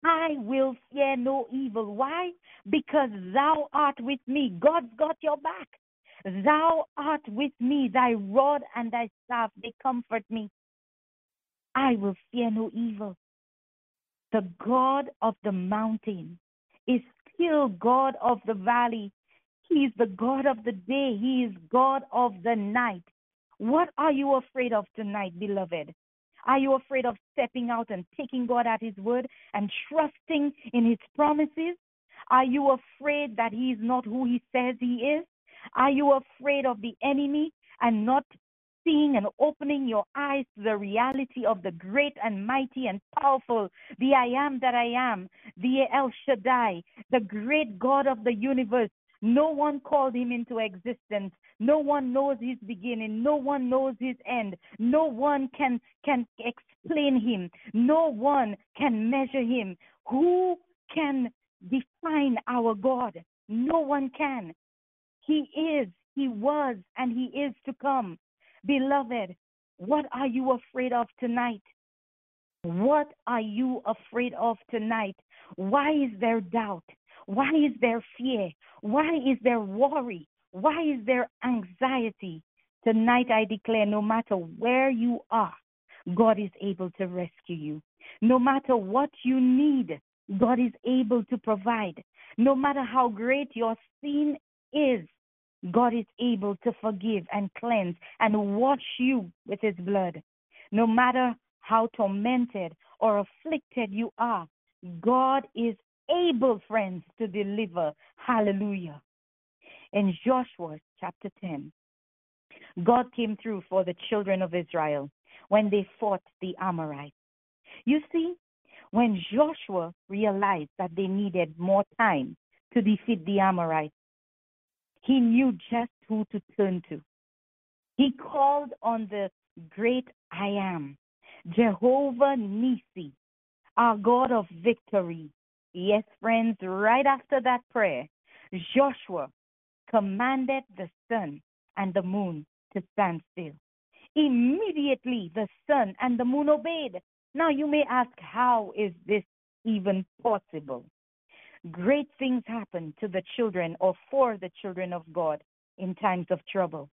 I 0.05 0.37
will 0.39 0.77
fear 0.93 1.17
no 1.17 1.47
evil. 1.53 1.95
Why? 1.95 2.31
Because 2.71 3.11
thou 3.35 3.69
art 3.73 3.97
with 4.01 4.21
me. 4.27 4.57
God's 4.61 4.93
got 4.97 5.17
your 5.21 5.37
back. 5.39 5.69
Thou 6.45 6.87
art 6.97 7.23
with 7.29 7.53
me. 7.61 7.91
Thy 7.93 8.13
rod 8.13 8.63
and 8.77 8.91
thy 8.91 9.11
staff, 9.25 9.51
they 9.61 9.73
comfort 9.83 10.25
me. 10.31 10.51
I 11.75 11.97
will 11.97 12.15
fear 12.33 12.51
no 12.51 12.71
evil 12.73 13.17
the 14.33 14.49
God 14.65 15.11
of 15.23 15.35
the 15.45 15.53
mountain 15.53 16.39
is 16.87 17.01
still 17.35 17.69
God 17.69 18.15
of 18.23 18.41
the 18.47 18.55
valley. 18.55 19.13
He 19.69 19.85
is 19.85 19.93
the 19.97 20.07
God 20.07 20.47
of 20.47 20.65
the 20.65 20.73
day. 20.73 21.17
He 21.19 21.45
is 21.49 21.55
God 21.71 22.03
of 22.13 22.35
the 22.43 22.57
night. 22.57 23.05
What 23.59 23.91
are 23.99 24.13
you 24.13 24.35
afraid 24.35 24.73
of 24.73 24.87
tonight, 24.97 25.39
beloved? 25.39 25.95
Are 26.47 26.59
you 26.59 26.75
afraid 26.75 27.05
of 27.05 27.17
stepping 27.33 27.69
out 27.71 27.91
and 27.91 28.05
taking 28.17 28.47
God 28.47 28.67
at 28.67 28.83
His 28.83 28.97
word 28.97 29.27
and 29.55 29.71
trusting 29.89 30.53
in 30.73 30.87
His 30.87 30.99
promises? 31.15 31.77
Are 32.31 32.45
you 32.45 32.71
afraid 32.71 33.37
that 33.37 33.53
He 33.53 33.73
is 33.73 33.79
not 33.81 34.05
who 34.05 34.25
He 34.25 34.43
says 34.53 34.77
He 34.81 35.19
is? 35.19 35.25
Are 35.75 35.91
you 35.91 36.13
afraid 36.13 36.65
of 36.67 36.81
the 36.81 36.97
enemy 37.03 37.53
and 37.81 38.07
not 38.07 38.25
seeing 38.89 39.17
and 39.17 39.27
opening 39.39 39.87
your 39.87 40.05
eyes 40.17 40.45
to 40.57 40.65
the 40.65 40.77
reality 40.77 41.45
of 41.47 41.63
the 41.63 41.73
great 41.73 42.17
and 42.23 42.47
mighty 42.47 42.87
and 42.87 43.01
powerful, 43.19 43.69
the 43.99 44.15
I 44.15 44.27
am 44.27 44.59
that 44.61 44.75
I 44.75 44.87
am, 44.87 45.29
the 45.57 45.85
El 45.93 46.11
Shaddai, 46.25 46.83
the 47.11 47.21
great 47.21 47.79
God 47.79 48.07
of 48.07 48.25
the 48.25 48.35
universe. 48.35 48.91
No 49.21 49.51
one 49.51 49.81
called 49.81 50.15
him 50.15 50.33
into 50.33 50.59
existence. 50.59 51.33
No 51.61 51.79
one 51.79 52.13
knows 52.13 52.37
his 52.41 52.57
beginning. 52.67 53.23
No 53.23 53.37
one 53.37 53.69
knows 53.69 53.95
his 53.99 54.17
end. 54.27 54.57
No 54.79 55.05
one 55.07 55.49
can, 55.57 55.81
can 56.05 56.27
explain 56.39 57.21
him. 57.21 57.51
No 57.75 58.09
one 58.09 58.57
can 58.77 59.11
measure 59.11 59.43
him. 59.43 59.77
Who 60.09 60.57
can 60.95 61.31
define 61.69 62.37
our 62.47 62.75
God? 62.75 63.23
No 63.49 63.81
one 63.81 64.11
can. 64.17 64.55
He 65.27 65.51
is, 65.59 65.89
he 66.15 66.29
was, 66.29 66.77
and 66.97 67.13
he 67.13 67.27
is 67.39 67.53
to 67.67 67.75
come. 67.83 68.19
Beloved, 68.67 69.35
what 69.79 70.07
are 70.13 70.27
you 70.27 70.53
afraid 70.53 70.93
of 70.93 71.07
tonight? 71.21 71.63
What 72.63 73.13
are 73.27 73.41
you 73.41 73.83
afraid 73.87 74.35
of 74.35 74.57
tonight? 74.71 75.17
Why 75.57 75.93
is 75.93 76.11
there 76.21 76.41
doubt? 76.41 76.85
Why 77.27 77.51
is 77.51 77.73
there 77.81 78.05
fear? 78.17 78.51
Why 78.81 79.17
is 79.17 79.39
there 79.43 79.61
worry? 79.61 80.27
Why 80.53 80.83
is 80.83 81.05
there 81.07 81.29
anxiety? 81.45 82.43
Tonight 82.85 83.31
I 83.31 83.45
declare 83.45 83.87
no 83.87 84.03
matter 84.03 84.35
where 84.35 84.91
you 84.91 85.21
are, 85.31 85.55
God 86.15 86.39
is 86.39 86.51
able 86.63 86.91
to 86.93 87.07
rescue 87.07 87.57
you. 87.57 87.83
No 88.21 88.39
matter 88.39 88.77
what 88.77 89.11
you 89.25 89.41
need, 89.41 90.01
God 90.39 90.59
is 90.59 90.73
able 90.87 91.25
to 91.25 91.39
provide. 91.39 92.03
No 92.37 92.55
matter 92.55 92.83
how 92.83 93.09
great 93.09 93.55
your 93.55 93.77
sin 94.01 94.37
is, 94.73 95.07
God 95.73 95.95
is 95.95 96.07
able 96.21 96.57
to 96.65 96.73
forgive 96.81 97.25
and 97.33 97.51
cleanse 97.55 97.97
and 98.21 98.57
wash 98.57 98.85
you 98.99 99.31
with 99.47 99.61
his 99.61 99.75
blood. 99.77 100.23
No 100.71 100.87
matter 100.87 101.35
how 101.61 101.89
tormented 101.97 102.75
or 103.01 103.19
afflicted 103.19 103.91
you 103.93 104.13
are, 104.19 104.47
God 105.01 105.47
is 105.55 105.75
able, 106.11 106.61
friends, 106.69 107.03
to 107.19 107.27
deliver. 107.27 107.93
Hallelujah. 108.17 109.01
In 109.93 110.15
Joshua 110.25 110.79
chapter 111.01 111.31
10, 111.41 111.73
God 112.85 113.07
came 113.15 113.37
through 113.43 113.63
for 113.69 113.85
the 113.85 113.95
children 114.09 114.43
of 114.43 114.55
Israel 114.55 115.11
when 115.49 115.71
they 115.71 115.89
fought 115.99 116.23
the 116.41 116.55
Amorites. 116.61 117.15
You 117.85 118.01
see, 118.13 118.35
when 118.91 119.21
Joshua 119.33 119.93
realized 120.09 120.71
that 120.79 120.91
they 120.97 121.07
needed 121.07 121.55
more 121.59 121.85
time 121.99 122.37
to 122.75 122.83
defeat 122.83 123.25
the 123.25 123.41
Amorites, 123.41 123.95
he 125.09 125.21
knew 125.21 125.53
just 125.71 125.91
who 126.07 126.27
to 126.31 126.41
turn 126.55 126.83
to. 126.91 127.01
He 127.97 128.13
called 128.13 128.75
on 128.83 129.09
the 129.11 129.31
great 129.75 130.07
I 130.31 130.49
am, 130.49 130.99
Jehovah 131.57 132.37
Nissi, 132.37 133.13
our 133.79 133.97
God 133.97 134.31
of 134.33 134.45
victory. 134.63 135.31
Yes, 135.73 136.05
friends, 136.21 136.59
right 136.61 137.07
after 137.07 137.41
that 137.41 137.61
prayer, 137.73 138.07
Joshua 138.77 139.31
commanded 139.91 140.65
the 140.77 140.91
sun 141.11 141.41
and 141.79 141.95
the 141.95 142.03
moon 142.03 142.45
to 142.75 142.83
stand 142.93 143.23
still. 143.33 143.55
Immediately 144.15 145.33
the 145.35 145.49
sun 145.67 145.95
and 146.03 146.21
the 146.21 146.25
moon 146.27 146.51
obeyed. 146.51 147.01
Now 147.35 147.49
you 147.49 147.67
may 147.67 147.85
ask, 147.89 148.11
how 148.19 148.73
is 148.77 148.93
this 149.07 149.25
even 149.65 150.05
possible? 150.23 150.85
Great 151.73 152.09
things 152.19 152.43
happen 152.47 152.95
to 153.01 153.09
the 153.09 153.23
children 153.37 153.77
or 153.81 153.95
for 154.11 154.37
the 154.37 154.51
children 154.63 154.93
of 154.93 155.03
God 155.13 155.43
in 155.79 155.95
times 155.97 156.27
of 156.31 156.41
trouble. 156.47 156.89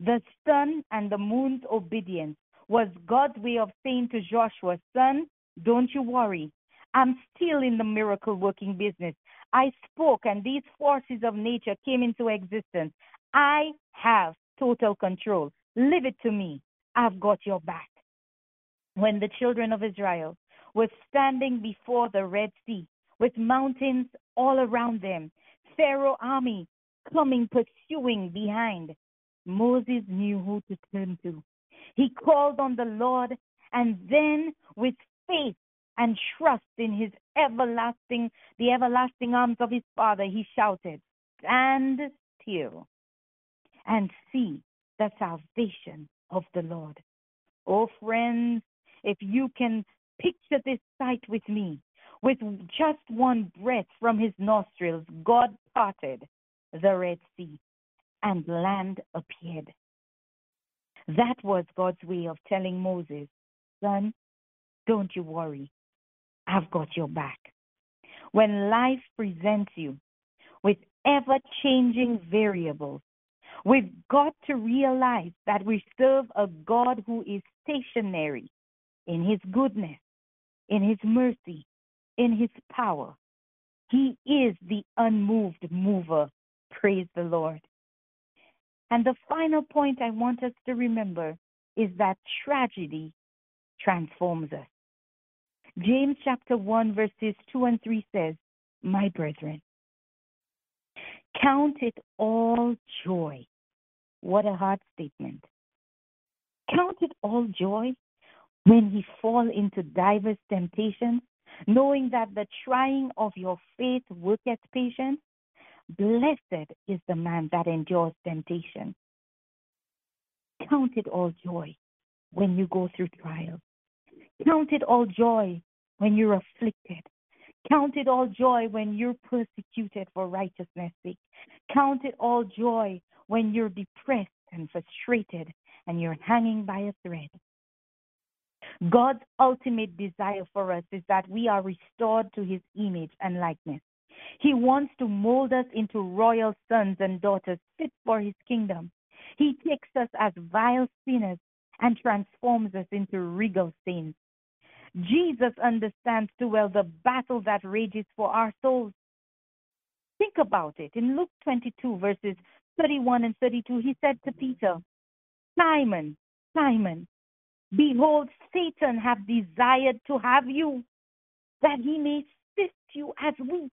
The 0.00 0.20
sun 0.46 0.82
and 0.92 1.10
the 1.10 1.18
moon's 1.18 1.62
obedience 1.70 2.36
was 2.68 2.88
God's 3.06 3.36
way 3.38 3.58
of 3.58 3.70
saying 3.82 4.08
to 4.12 4.20
Joshua, 4.20 4.78
Son, 4.94 5.26
don't 5.64 5.90
you 5.94 6.02
worry. 6.02 6.50
I'm 6.94 7.16
still 7.34 7.62
in 7.62 7.78
the 7.78 7.84
miracle 7.84 8.34
working 8.34 8.76
business. 8.76 9.14
I 9.52 9.72
spoke, 9.90 10.20
and 10.24 10.42
these 10.44 10.62
forces 10.78 11.20
of 11.24 11.34
nature 11.34 11.74
came 11.84 12.02
into 12.02 12.28
existence. 12.28 12.92
I 13.34 13.72
have 13.92 14.34
total 14.58 14.94
control. 14.94 15.50
Leave 15.76 16.04
it 16.04 16.16
to 16.22 16.30
me. 16.30 16.60
I've 16.94 17.20
got 17.20 17.38
your 17.44 17.60
back. 17.60 17.88
When 18.94 19.20
the 19.20 19.30
children 19.38 19.72
of 19.72 19.82
Israel 19.82 20.36
were 20.74 20.88
standing 21.08 21.60
before 21.60 22.08
the 22.12 22.24
Red 22.24 22.50
Sea 22.66 22.86
with 23.20 23.36
mountains 23.36 24.06
all 24.36 24.58
around 24.58 25.02
them, 25.02 25.30
Pharaoh 25.76 26.16
army 26.20 26.66
coming 27.12 27.48
pursuing 27.48 28.30
behind, 28.30 28.94
Moses 29.46 30.02
knew 30.08 30.38
who 30.40 30.62
to 30.68 30.78
turn 30.92 31.18
to. 31.22 31.42
He 31.94 32.10
called 32.10 32.58
on 32.58 32.76
the 32.76 32.84
Lord, 32.84 33.36
and 33.72 33.98
then 34.10 34.52
with 34.74 34.94
faith 35.28 35.54
and 35.98 36.18
trust 36.38 36.64
in 36.78 36.92
his 36.94 37.10
everlasting, 37.36 38.30
the 38.58 38.70
everlasting 38.70 39.34
arms 39.34 39.56
of 39.60 39.70
his 39.70 39.82
Father, 39.94 40.24
he 40.24 40.46
shouted, 40.56 41.00
Stand 41.38 42.00
still 42.40 42.86
and 43.86 44.10
see 44.32 44.62
the 44.98 45.10
salvation 45.18 46.08
of 46.30 46.44
the 46.54 46.62
Lord. 46.62 46.98
Oh, 47.66 47.88
friends, 48.00 48.62
if 49.04 49.18
you 49.20 49.50
can 49.56 49.84
picture 50.20 50.60
this 50.64 50.78
sight 50.98 51.22
with 51.28 51.46
me, 51.48 51.80
with 52.22 52.38
just 52.78 52.98
one 53.08 53.50
breath 53.62 53.86
from 53.98 54.18
his 54.18 54.32
nostrils, 54.38 55.04
God 55.24 55.56
parted 55.74 56.22
the 56.72 56.96
Red 56.96 57.18
Sea 57.36 57.58
and 58.22 58.46
land 58.46 59.00
appeared. 59.14 59.72
That 61.08 61.36
was 61.42 61.64
God's 61.76 62.02
way 62.04 62.26
of 62.28 62.36
telling 62.48 62.78
Moses, 62.78 63.26
Son, 63.82 64.12
don't 64.86 65.10
you 65.14 65.22
worry. 65.22 65.70
I've 66.46 66.70
got 66.70 66.88
your 66.96 67.08
back. 67.08 67.38
When 68.32 68.70
life 68.70 69.00
presents 69.16 69.72
you 69.74 69.96
with 70.62 70.76
ever 71.06 71.38
changing 71.62 72.20
variables, 72.30 73.00
we've 73.64 73.90
got 74.10 74.34
to 74.46 74.54
realize 74.54 75.32
that 75.46 75.64
we 75.64 75.82
serve 75.98 76.26
a 76.36 76.46
God 76.46 77.02
who 77.06 77.22
is 77.22 77.42
stationary 77.62 78.50
in 79.06 79.24
his 79.24 79.40
goodness, 79.50 79.98
in 80.68 80.86
his 80.86 80.98
mercy, 81.02 81.66
in 82.20 82.36
his 82.36 82.50
power. 82.70 83.14
He 83.90 84.16
is 84.26 84.54
the 84.68 84.82
unmoved 84.98 85.66
mover. 85.70 86.28
Praise 86.70 87.06
the 87.16 87.22
Lord. 87.22 87.60
And 88.90 89.04
the 89.04 89.14
final 89.26 89.62
point 89.62 90.02
I 90.02 90.10
want 90.10 90.42
us 90.44 90.52
to 90.66 90.74
remember 90.74 91.34
is 91.76 91.88
that 91.96 92.18
tragedy 92.44 93.12
transforms 93.80 94.52
us. 94.52 94.66
James 95.78 96.16
chapter 96.22 96.58
1, 96.58 96.94
verses 96.94 97.34
2 97.52 97.64
and 97.64 97.80
3 97.82 98.04
says, 98.12 98.34
My 98.82 99.08
brethren, 99.16 99.62
count 101.40 101.76
it 101.80 101.96
all 102.18 102.74
joy. 103.06 103.46
What 104.20 104.44
a 104.44 104.54
hard 104.54 104.80
statement. 104.92 105.42
Count 106.74 106.98
it 107.00 107.12
all 107.22 107.46
joy 107.58 107.92
when 108.64 108.90
ye 108.92 109.06
fall 109.22 109.48
into 109.50 109.82
divers 109.82 110.36
temptations, 110.50 111.22
knowing 111.66 112.10
that 112.10 112.34
the 112.34 112.46
trying 112.64 113.10
of 113.16 113.32
your 113.36 113.56
faith 113.76 114.02
worketh 114.10 114.58
patience. 114.72 115.20
Blessed 115.98 116.70
is 116.88 117.00
the 117.08 117.16
man 117.16 117.48
that 117.52 117.66
endures 117.66 118.12
temptation. 118.24 118.94
Count 120.68 120.92
it 120.96 121.06
all 121.08 121.32
joy 121.44 121.74
when 122.32 122.56
you 122.56 122.66
go 122.68 122.88
through 122.96 123.08
trials. 123.20 123.60
Count 124.44 124.72
it 124.72 124.82
all 124.82 125.06
joy 125.06 125.60
when 125.98 126.16
you're 126.16 126.34
afflicted. 126.34 127.02
Count 127.68 127.96
it 127.96 128.08
all 128.08 128.26
joy 128.26 128.68
when 128.68 128.94
you're 128.94 129.16
persecuted 129.28 130.08
for 130.14 130.28
righteousness' 130.28 130.92
sake. 131.02 131.18
Count 131.72 132.04
it 132.04 132.14
all 132.18 132.44
joy 132.44 133.00
when 133.26 133.52
you're 133.52 133.68
depressed 133.68 134.28
and 134.52 134.70
frustrated 134.70 135.52
and 135.86 136.00
you're 136.00 136.16
hanging 136.20 136.64
by 136.64 136.78
a 136.78 136.92
thread. 137.06 137.28
God's 138.88 139.20
ultimate 139.38 139.96
desire 139.96 140.44
for 140.52 140.72
us 140.72 140.84
is 140.90 141.02
that 141.08 141.28
we 141.28 141.48
are 141.48 141.62
restored 141.62 142.32
to 142.34 142.42
his 142.42 142.60
image 142.78 143.12
and 143.20 143.38
likeness. 143.38 143.80
He 144.40 144.54
wants 144.54 144.92
to 144.98 145.08
mold 145.08 145.52
us 145.52 145.66
into 145.74 146.00
royal 146.00 146.54
sons 146.68 146.96
and 147.00 147.20
daughters 147.20 147.58
fit 147.76 147.92
for 148.04 148.20
his 148.20 148.34
kingdom. 148.48 148.90
He 149.36 149.54
takes 149.66 149.88
us 149.96 150.08
as 150.18 150.32
vile 150.36 150.88
sinners 151.04 151.38
and 151.80 151.96
transforms 151.98 152.74
us 152.74 152.86
into 152.90 153.20
regal 153.20 153.72
saints. 153.84 154.18
Jesus 155.02 155.52
understands 155.62 156.30
too 156.38 156.48
well 156.48 156.68
the 156.68 156.90
battle 157.04 157.40
that 157.42 157.64
rages 157.64 158.04
for 158.16 158.28
our 158.30 158.52
souls. 158.60 158.92
Think 160.18 160.34
about 160.38 160.74
it. 160.78 160.90
In 160.94 161.16
Luke 161.16 161.30
22, 161.44 161.98
verses 161.98 162.36
31 162.78 163.24
and 163.24 163.36
32, 163.40 163.78
he 163.78 163.96
said 164.00 164.18
to 164.24 164.32
Peter, 164.32 164.76
Simon, 165.58 166.16
Simon, 166.54 167.06
behold, 167.74 168.28
Satan 168.52 168.98
hath 168.98 169.18
desired 169.26 170.00
to 170.06 170.18
have 170.18 170.48
you, 170.48 170.84
that 171.62 171.78
he 171.82 171.98
may 171.98 172.24
sift 172.56 172.74
you 172.94 173.12
as 173.22 173.34
wheat. 173.38 173.72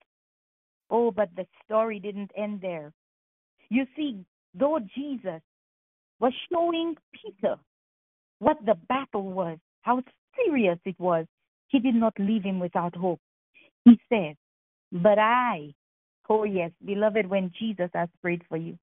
Oh, 0.90 1.10
but 1.10 1.30
the 1.36 1.46
story 1.64 1.98
didn't 1.98 2.30
end 2.36 2.60
there. 2.60 2.92
You 3.70 3.86
see, 3.96 4.24
though 4.54 4.78
Jesus 4.94 5.40
was 6.20 6.32
showing 6.52 6.94
Peter 7.12 7.56
what 8.38 8.58
the 8.64 8.74
battle 8.88 9.30
was, 9.30 9.58
how 9.82 10.02
serious 10.36 10.78
it 10.84 10.98
was, 10.98 11.26
he 11.68 11.78
did 11.78 11.94
not 11.94 12.14
leave 12.18 12.44
him 12.44 12.60
without 12.60 12.94
hope. 12.94 13.20
He 13.84 13.98
says, 14.08 14.36
But 14.92 15.18
I, 15.18 15.74
oh 16.28 16.44
yes, 16.44 16.70
beloved, 16.84 17.26
when 17.26 17.50
Jesus 17.58 17.90
has 17.94 18.08
prayed 18.22 18.42
for 18.48 18.56
you. 18.56 18.78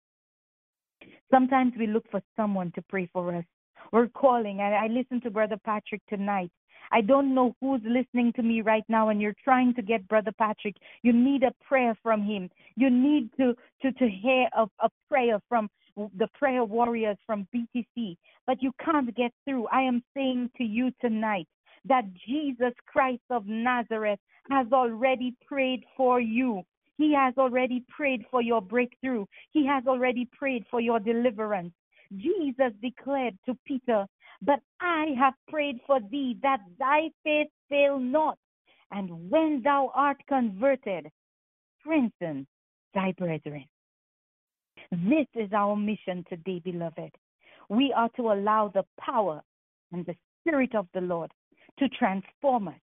Sometimes 1.32 1.74
we 1.78 1.88
look 1.88 2.06
for 2.12 2.22
someone 2.36 2.72
to 2.76 2.82
pray 2.84 3.10
for 3.12 3.36
us. 3.36 3.46
We're 3.92 4.08
calling, 4.08 4.62
and 4.62 4.74
I 4.74 4.88
listened 4.88 5.24
to 5.24 5.30
Brother 5.30 5.58
Patrick 5.66 6.02
tonight. 6.08 6.52
I 6.92 7.02
don't 7.02 7.34
know 7.34 7.56
who's 7.62 7.82
listening 7.86 8.34
to 8.36 8.44
me 8.44 8.62
right 8.62 8.84
now, 8.90 9.10
and 9.10 9.22
you're 9.22 9.36
trying 9.44 9.74
to 9.76 9.82
get 9.82 10.08
Brother 10.08 10.32
Patrick. 10.38 10.76
You 11.04 11.14
need 11.14 11.44
a 11.44 11.54
prayer 11.64 11.98
from 12.04 12.24
him. 12.24 12.50
You 12.76 12.90
need 12.90 13.30
to 13.38 13.54
to 13.82 13.92
to 13.92 14.10
hear 14.10 14.48
a, 14.56 14.66
a 14.80 14.90
prayer 15.10 15.40
from 15.48 15.70
the 15.96 16.28
prayer 16.40 16.64
warriors 16.64 17.18
from 17.26 17.48
BTC, 17.54 18.18
but 18.48 18.62
you 18.62 18.72
can't 18.84 19.14
get 19.16 19.32
through. 19.46 19.68
I 19.68 19.82
am 19.82 20.04
saying 20.14 20.52
to 20.58 20.64
you 20.64 20.92
tonight 21.02 21.48
that 21.86 22.06
Jesus 22.28 22.74
Christ 22.86 23.24
of 23.30 23.46
Nazareth 23.46 24.20
has 24.50 24.68
already 24.72 25.36
prayed 25.46 25.84
for 25.98 26.20
you. 26.20 26.64
He 26.98 27.14
has 27.14 27.34
already 27.38 27.84
prayed 27.90 28.26
for 28.30 28.42
your 28.42 28.62
breakthrough. 28.62 29.26
He 29.52 29.66
has 29.66 29.86
already 29.88 30.30
prayed 30.38 30.66
for 30.70 30.80
your 30.80 31.00
deliverance. 31.00 31.74
Jesus 32.18 32.74
declared 32.82 33.38
to 33.46 33.58
Peter, 33.66 34.06
But 34.42 34.60
I 34.80 35.14
have 35.18 35.34
prayed 35.48 35.80
for 35.88 36.00
thee 36.12 36.38
that 36.42 36.60
thy 36.80 37.10
faith 37.24 37.48
fail 37.70 38.00
not. 38.00 38.38
And 38.92 39.30
when 39.30 39.62
thou 39.64 39.92
art 39.96 40.18
converted, 40.28 41.10
strengthen 41.80 42.46
thy 42.94 43.14
brethren. 43.14 43.66
This 44.92 45.28
is 45.36 45.54
our 45.54 45.76
mission 45.76 46.26
today, 46.28 46.60
beloved. 46.60 47.12
We 47.70 47.94
are 47.96 48.10
to 48.18 48.32
allow 48.32 48.68
the 48.68 48.84
power 49.00 49.42
and 49.94 50.06
the 50.06 50.16
Spirit 50.42 50.76
of 50.76 50.88
the 50.94 51.02
Lord 51.02 51.32
to 51.80 51.88
transform 51.90 52.68
us, 52.68 52.82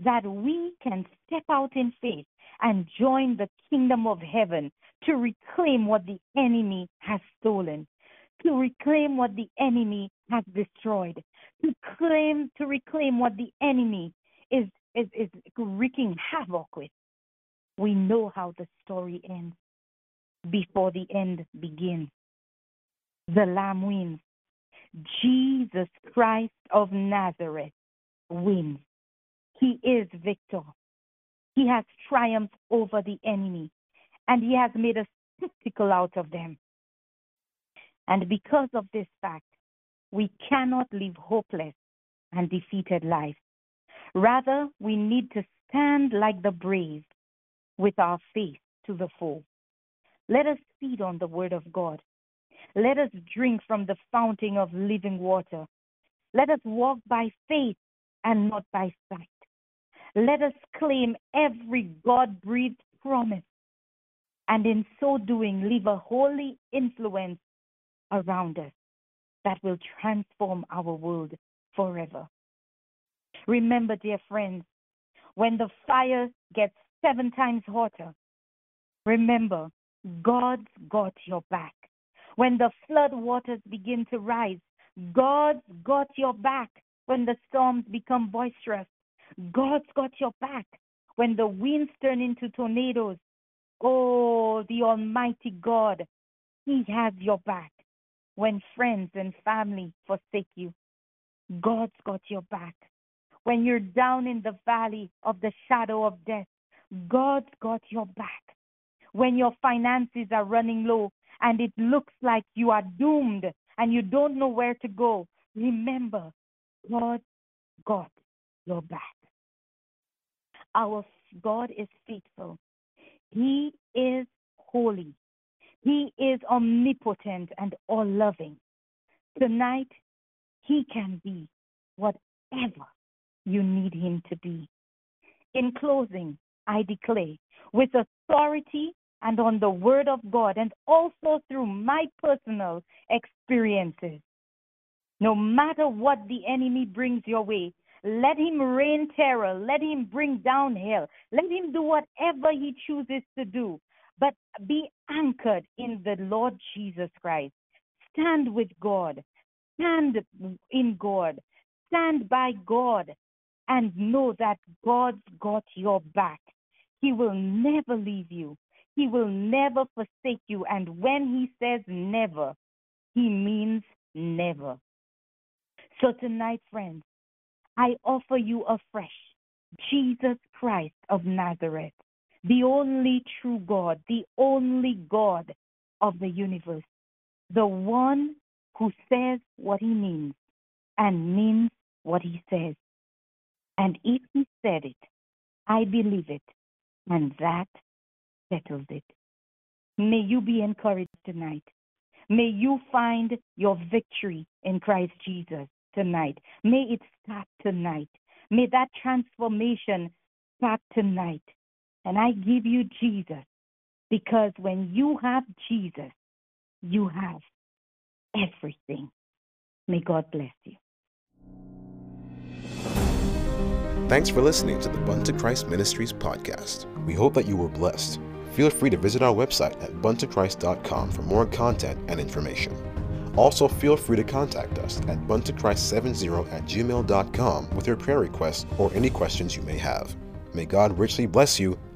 that 0.00 0.26
we 0.26 0.72
can 0.82 1.04
step 1.26 1.44
out 1.48 1.70
in 1.76 1.92
faith 2.00 2.26
and 2.62 2.86
join 2.98 3.36
the 3.36 3.48
kingdom 3.70 4.06
of 4.06 4.18
heaven 4.20 4.72
to 5.04 5.14
reclaim 5.14 5.86
what 5.86 6.04
the 6.06 6.18
enemy 6.36 6.88
has 6.98 7.20
stolen, 7.38 7.86
to 8.42 8.52
reclaim 8.58 9.16
what 9.16 9.34
the 9.34 9.48
enemy 9.58 10.10
has 10.30 10.44
destroyed, 10.54 11.22
to 11.62 11.74
claim 11.96 12.50
to 12.58 12.66
reclaim 12.66 13.18
what 13.18 13.36
the 13.36 13.52
enemy 13.62 14.12
is 14.50 14.66
is, 14.94 15.06
is 15.14 15.28
wreaking 15.56 16.16
havoc 16.30 16.74
with. 16.76 16.90
We 17.76 17.94
know 17.94 18.32
how 18.34 18.54
the 18.56 18.66
story 18.82 19.20
ends 19.28 19.54
before 20.50 20.90
the 20.90 21.06
end 21.14 21.44
begins. 21.60 22.08
The 23.34 23.44
Lamb 23.44 23.82
wins. 23.82 24.20
Jesus 25.22 25.88
Christ 26.14 26.52
of 26.70 26.92
Nazareth 26.92 27.72
wins. 28.30 28.78
He 29.60 29.78
is 29.82 30.08
victor. 30.24 30.62
He 31.54 31.66
has 31.68 31.84
triumphed 32.08 32.54
over 32.70 33.02
the 33.02 33.18
enemy, 33.24 33.70
and 34.28 34.42
he 34.42 34.56
has 34.56 34.70
made 34.74 34.96
a 34.96 35.06
spectacle 35.36 35.92
out 35.92 36.16
of 36.16 36.30
them. 36.30 36.56
And 38.08 38.28
because 38.28 38.68
of 38.74 38.86
this 38.92 39.06
fact, 39.20 39.44
we 40.10 40.30
cannot 40.48 40.86
live 40.92 41.16
hopeless 41.16 41.74
and 42.32 42.48
defeated 42.48 43.04
lives. 43.04 43.36
Rather, 44.14 44.68
we 44.80 44.96
need 44.96 45.30
to 45.32 45.44
stand 45.68 46.12
like 46.12 46.40
the 46.42 46.50
brave 46.50 47.04
with 47.78 47.98
our 47.98 48.18
face 48.32 48.58
to 48.86 48.94
the 48.94 49.08
foe. 49.18 49.42
Let 50.28 50.46
us 50.46 50.58
feed 50.80 51.00
on 51.00 51.18
the 51.18 51.26
word 51.26 51.52
of 51.52 51.70
God. 51.72 52.00
Let 52.74 52.98
us 52.98 53.10
drink 53.34 53.60
from 53.66 53.86
the 53.86 53.96
fountain 54.12 54.56
of 54.56 54.72
living 54.72 55.18
water. 55.18 55.66
Let 56.34 56.50
us 56.50 56.60
walk 56.64 56.98
by 57.06 57.30
faith 57.48 57.76
and 58.24 58.50
not 58.50 58.64
by 58.72 58.94
sight. 59.08 59.28
Let 60.14 60.42
us 60.42 60.52
claim 60.78 61.16
every 61.34 61.90
God 62.04 62.40
breathed 62.42 62.82
promise 63.02 63.44
and 64.48 64.66
in 64.66 64.84
so 65.00 65.18
doing 65.18 65.68
leave 65.68 65.86
a 65.86 65.96
holy 65.96 66.58
influence 66.72 67.38
around 68.12 68.58
us 68.58 68.72
that 69.44 69.58
will 69.62 69.78
transform 70.00 70.64
our 70.70 70.94
world 70.94 71.32
forever. 71.74 72.28
Remember, 73.46 73.96
dear 73.96 74.18
friends, 74.28 74.64
when 75.34 75.56
the 75.56 75.68
fire 75.86 76.28
gets 76.54 76.74
seven 77.02 77.30
times 77.30 77.62
hotter, 77.66 78.12
remember, 79.04 79.70
God's 80.22 80.66
got 80.88 81.14
your 81.26 81.42
back. 81.50 81.74
When 82.36 82.58
the 82.58 82.70
flood 82.86 83.12
waters 83.12 83.60
begin 83.68 84.06
to 84.10 84.18
rise, 84.18 84.58
God's 85.12 85.62
got 85.84 86.08
your 86.16 86.34
back. 86.34 86.70
When 87.06 87.24
the 87.24 87.36
storms 87.48 87.84
become 87.90 88.30
boisterous, 88.30 88.86
God's 89.52 89.86
got 89.94 90.10
your 90.18 90.32
back. 90.40 90.66
When 91.16 91.36
the 91.36 91.46
winds 91.46 91.90
turn 92.02 92.20
into 92.20 92.48
tornadoes, 92.50 93.16
oh, 93.80 94.64
the 94.68 94.82
Almighty 94.82 95.50
God, 95.60 96.06
He 96.64 96.84
has 96.88 97.12
your 97.18 97.38
back. 97.46 97.72
When 98.36 98.60
friends 98.74 99.10
and 99.14 99.34
family 99.44 99.92
forsake 100.06 100.48
you, 100.54 100.72
God's 101.60 101.92
got 102.04 102.20
your 102.28 102.42
back. 102.42 102.74
When 103.44 103.64
you're 103.64 103.80
down 103.80 104.26
in 104.26 104.42
the 104.42 104.58
valley 104.66 105.10
of 105.22 105.40
the 105.40 105.52
shadow 105.68 106.04
of 106.04 106.24
death, 106.26 106.46
God's 107.08 107.46
got 107.60 107.80
your 107.90 108.06
back. 108.06 108.42
When 109.12 109.36
your 109.36 109.52
finances 109.62 110.28
are 110.32 110.44
running 110.44 110.84
low 110.84 111.10
and 111.40 111.60
it 111.60 111.72
looks 111.78 112.12
like 112.22 112.44
you 112.54 112.70
are 112.70 112.82
doomed 112.98 113.44
and 113.78 113.92
you 113.92 114.02
don't 114.02 114.38
know 114.38 114.48
where 114.48 114.74
to 114.74 114.88
go, 114.88 115.26
remember, 115.54 116.30
God 116.90 117.20
got 117.84 118.10
your 118.66 118.82
back. 118.82 119.00
Our 120.74 121.04
God 121.42 121.70
is 121.76 121.88
faithful. 122.06 122.58
He 123.30 123.72
is 123.94 124.26
holy. 124.58 125.14
He 125.86 126.12
is 126.18 126.40
omnipotent 126.50 127.50
and 127.58 127.72
all 127.86 128.04
loving. 128.04 128.56
Tonight, 129.38 129.86
He 130.62 130.84
can 130.92 131.20
be 131.22 131.46
whatever 131.94 132.84
you 133.44 133.62
need 133.62 133.94
Him 133.94 134.20
to 134.28 134.36
be. 134.38 134.68
In 135.54 135.70
closing, 135.78 136.36
I 136.66 136.82
declare 136.82 137.36
with 137.72 137.90
authority 137.94 138.96
and 139.22 139.38
on 139.38 139.60
the 139.60 139.70
Word 139.70 140.08
of 140.08 140.18
God, 140.28 140.56
and 140.56 140.72
also 140.88 141.40
through 141.46 141.66
my 141.66 142.06
personal 142.20 142.82
experiences. 143.08 144.20
No 145.20 145.36
matter 145.36 145.86
what 145.86 146.18
the 146.26 146.40
enemy 146.48 146.84
brings 146.84 147.22
your 147.26 147.42
way, 147.42 147.72
let 148.02 148.36
him 148.36 148.60
rain 148.60 149.08
terror, 149.14 149.54
let 149.54 149.82
him 149.82 150.04
bring 150.04 150.38
down 150.38 150.74
hell, 150.74 151.08
let 151.30 151.44
him 151.44 151.70
do 151.72 151.82
whatever 151.82 152.50
he 152.50 152.74
chooses 152.88 153.22
to 153.38 153.44
do, 153.44 153.80
but 154.18 154.34
be 154.66 154.90
anchored 155.10 155.64
in 155.78 156.00
the 156.04 156.16
Lord 156.18 156.54
Jesus 156.74 157.10
Christ. 157.20 157.52
Stand 158.12 158.52
with 158.52 158.68
God, 158.80 159.22
stand 159.78 160.24
in 160.70 160.96
God, 160.98 161.38
stand 161.88 162.28
by 162.28 162.52
God, 162.64 163.12
and 163.68 163.96
know 163.96 164.34
that 164.38 164.58
God's 164.84 165.22
got 165.40 165.64
your 165.74 166.00
back. 166.14 166.40
He 167.00 167.12
will 167.12 167.34
never 167.34 167.96
leave 167.96 168.30
you. 168.30 168.56
He 168.94 169.06
will 169.06 169.28
never 169.28 169.84
forsake 169.94 170.40
you. 170.46 170.64
And 170.64 170.88
when 171.00 171.28
he 171.28 171.50
says 171.62 171.82
never, 171.86 172.54
he 173.14 173.28
means 173.28 173.82
never. 174.14 174.78
So 176.00 176.12
tonight, 176.12 176.60
friends, 176.70 177.02
I 177.76 177.96
offer 178.04 178.38
you 178.38 178.62
afresh 178.62 179.10
Jesus 179.90 180.38
Christ 180.58 180.94
of 181.10 181.24
Nazareth, 181.24 181.92
the 182.46 182.62
only 182.62 183.22
true 183.40 183.60
God, 183.66 184.00
the 184.08 184.24
only 184.38 184.98
God 185.08 185.52
of 186.00 186.18
the 186.18 186.28
universe, 186.28 186.84
the 187.52 187.66
one 187.66 188.36
who 188.78 188.90
says 189.08 189.40
what 189.56 189.80
he 189.80 189.86
means 189.86 190.34
and 190.98 191.34
means 191.34 191.70
what 192.02 192.22
he 192.22 192.42
says. 192.50 192.74
And 193.78 193.98
if 194.04 194.22
he 194.32 194.46
said 194.62 194.84
it, 194.84 194.96
I 195.66 195.84
believe 195.84 196.28
it, 196.28 196.42
and 197.08 197.32
that 197.38 197.68
settles 198.48 198.86
it. 198.88 199.04
May 199.98 200.22
you 200.24 200.40
be 200.40 200.62
encouraged 200.62 201.10
tonight. 201.24 201.64
May 202.28 202.50
you 202.54 202.78
find 202.92 203.36
your 203.56 203.80
victory 203.90 204.46
in 204.62 204.80
Christ 204.80 205.12
Jesus 205.24 205.66
tonight. 205.94 206.38
May 206.62 206.86
it 206.90 207.00
start 207.24 207.46
tonight. 207.62 208.08
May 208.50 208.66
that 208.72 208.88
transformation 209.02 210.10
start 210.58 210.80
tonight. 210.92 211.42
And 212.06 212.16
I 212.16 212.30
give 212.30 212.64
you 212.64 212.84
Jesus 213.00 213.44
because 214.10 214.52
when 214.58 214.90
you 214.92 215.18
have 215.20 215.42
Jesus, 215.68 216.12
you 216.80 217.08
have 217.08 217.40
everything. 218.34 219.10
May 219.88 220.00
God 220.00 220.24
bless 220.30 220.52
you. 220.64 220.76
Thanks 224.08 224.28
for 224.28 224.40
listening 224.40 224.78
to 224.80 224.88
the 224.88 224.98
Bun 224.98 225.24
to 225.24 225.32
Christ 225.32 225.68
Ministries 225.68 226.12
podcast. 226.12 226.86
We 227.06 227.14
hope 227.14 227.34
that 227.34 227.46
you 227.46 227.56
were 227.56 227.68
blessed. 227.68 228.20
Feel 228.52 228.70
free 228.70 228.90
to 228.90 228.96
visit 228.96 229.20
our 229.20 229.34
website 229.34 229.82
at 229.82 229.90
buntochrist.com 229.94 231.10
for 231.10 231.22
more 231.22 231.44
content 231.44 231.98
and 232.08 232.20
information. 232.20 232.72
Also, 233.36 233.66
feel 233.66 233.96
free 233.96 234.16
to 234.16 234.24
contact 234.24 234.78
us 234.78 235.00
at 235.08 235.18
buntochrist70 235.26 236.52
at 236.52 236.62
gmail.com 236.66 237.70
with 237.70 237.86
your 237.88 237.96
prayer 237.96 238.20
requests 238.20 238.64
or 238.78 238.92
any 238.94 239.10
questions 239.10 239.56
you 239.56 239.62
may 239.62 239.76
have. 239.76 240.14
May 240.54 240.66
God 240.66 240.96
richly 240.96 241.26
bless 241.26 241.60
you, 241.60 241.76